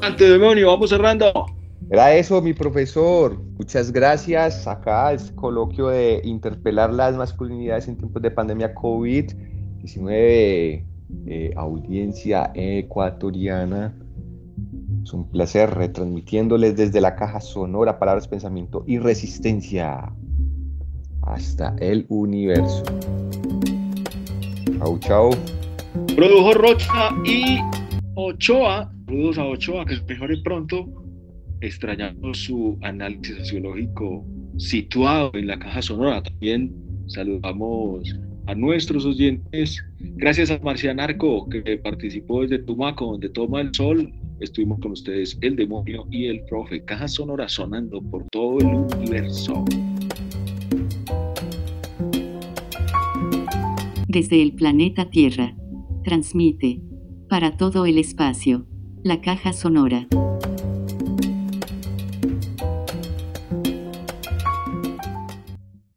Adelante, 0.00 0.30
demonio, 0.30 0.68
vamos 0.68 0.88
cerrando. 0.88 1.30
Era 1.90 2.14
eso, 2.14 2.40
mi 2.40 2.54
profesor. 2.54 3.38
Muchas 3.58 3.92
gracias. 3.92 4.66
Acá 4.66 5.12
es 5.12 5.30
coloquio 5.32 5.88
de 5.88 6.22
interpelar 6.24 6.90
las 6.90 7.14
masculinidades 7.16 7.86
en 7.86 7.98
tiempos 7.98 8.22
de 8.22 8.30
pandemia 8.30 8.74
COVID-19, 8.74 10.86
eh, 11.26 11.52
audiencia 11.54 12.50
ecuatoriana. 12.54 13.94
Es 15.02 15.12
un 15.12 15.30
placer 15.30 15.68
retransmitiéndoles 15.68 16.76
desde 16.76 17.02
la 17.02 17.14
caja 17.14 17.42
sonora 17.42 17.98
palabras, 17.98 18.26
pensamiento 18.26 18.84
y 18.86 18.98
resistencia 18.98 20.14
hasta 21.20 21.76
el 21.78 22.06
universo. 22.08 22.84
Chau, 24.78 24.98
chau. 25.00 25.30
Produjo 26.16 26.54
Rocha 26.54 27.10
y 27.22 27.58
Ochoa. 28.14 28.90
Saludos 29.10 29.38
a 29.38 29.44
Ochoa, 29.44 29.84
que 29.86 29.96
mejore 30.06 30.36
pronto. 30.44 30.86
Extrañando 31.60 32.32
su 32.32 32.78
análisis 32.82 33.38
sociológico 33.38 34.24
situado 34.56 35.32
en 35.34 35.48
la 35.48 35.58
caja 35.58 35.82
sonora. 35.82 36.22
También 36.22 36.72
saludamos 37.08 38.16
a 38.46 38.54
nuestros 38.54 39.04
oyentes. 39.04 39.84
Gracias 39.98 40.52
a 40.52 40.60
Marcianarco, 40.60 41.48
que 41.48 41.76
participó 41.78 42.42
desde 42.42 42.60
Tumaco, 42.60 43.06
donde 43.06 43.28
toma 43.30 43.62
el 43.62 43.74
sol. 43.74 44.12
Estuvimos 44.38 44.78
con 44.78 44.92
ustedes, 44.92 45.36
el 45.40 45.56
demonio 45.56 46.06
y 46.12 46.26
el 46.26 46.44
profe. 46.44 46.84
Caja 46.84 47.08
sonora 47.08 47.48
sonando 47.48 48.00
por 48.00 48.24
todo 48.30 48.60
el 48.60 48.66
universo. 48.96 49.64
Desde 54.06 54.40
el 54.40 54.52
planeta 54.52 55.10
Tierra. 55.10 55.56
Transmite. 56.04 56.80
Para 57.28 57.56
todo 57.56 57.86
el 57.86 57.98
espacio. 57.98 58.69
La 59.02 59.22
caja 59.22 59.54
sonora. 59.54 60.06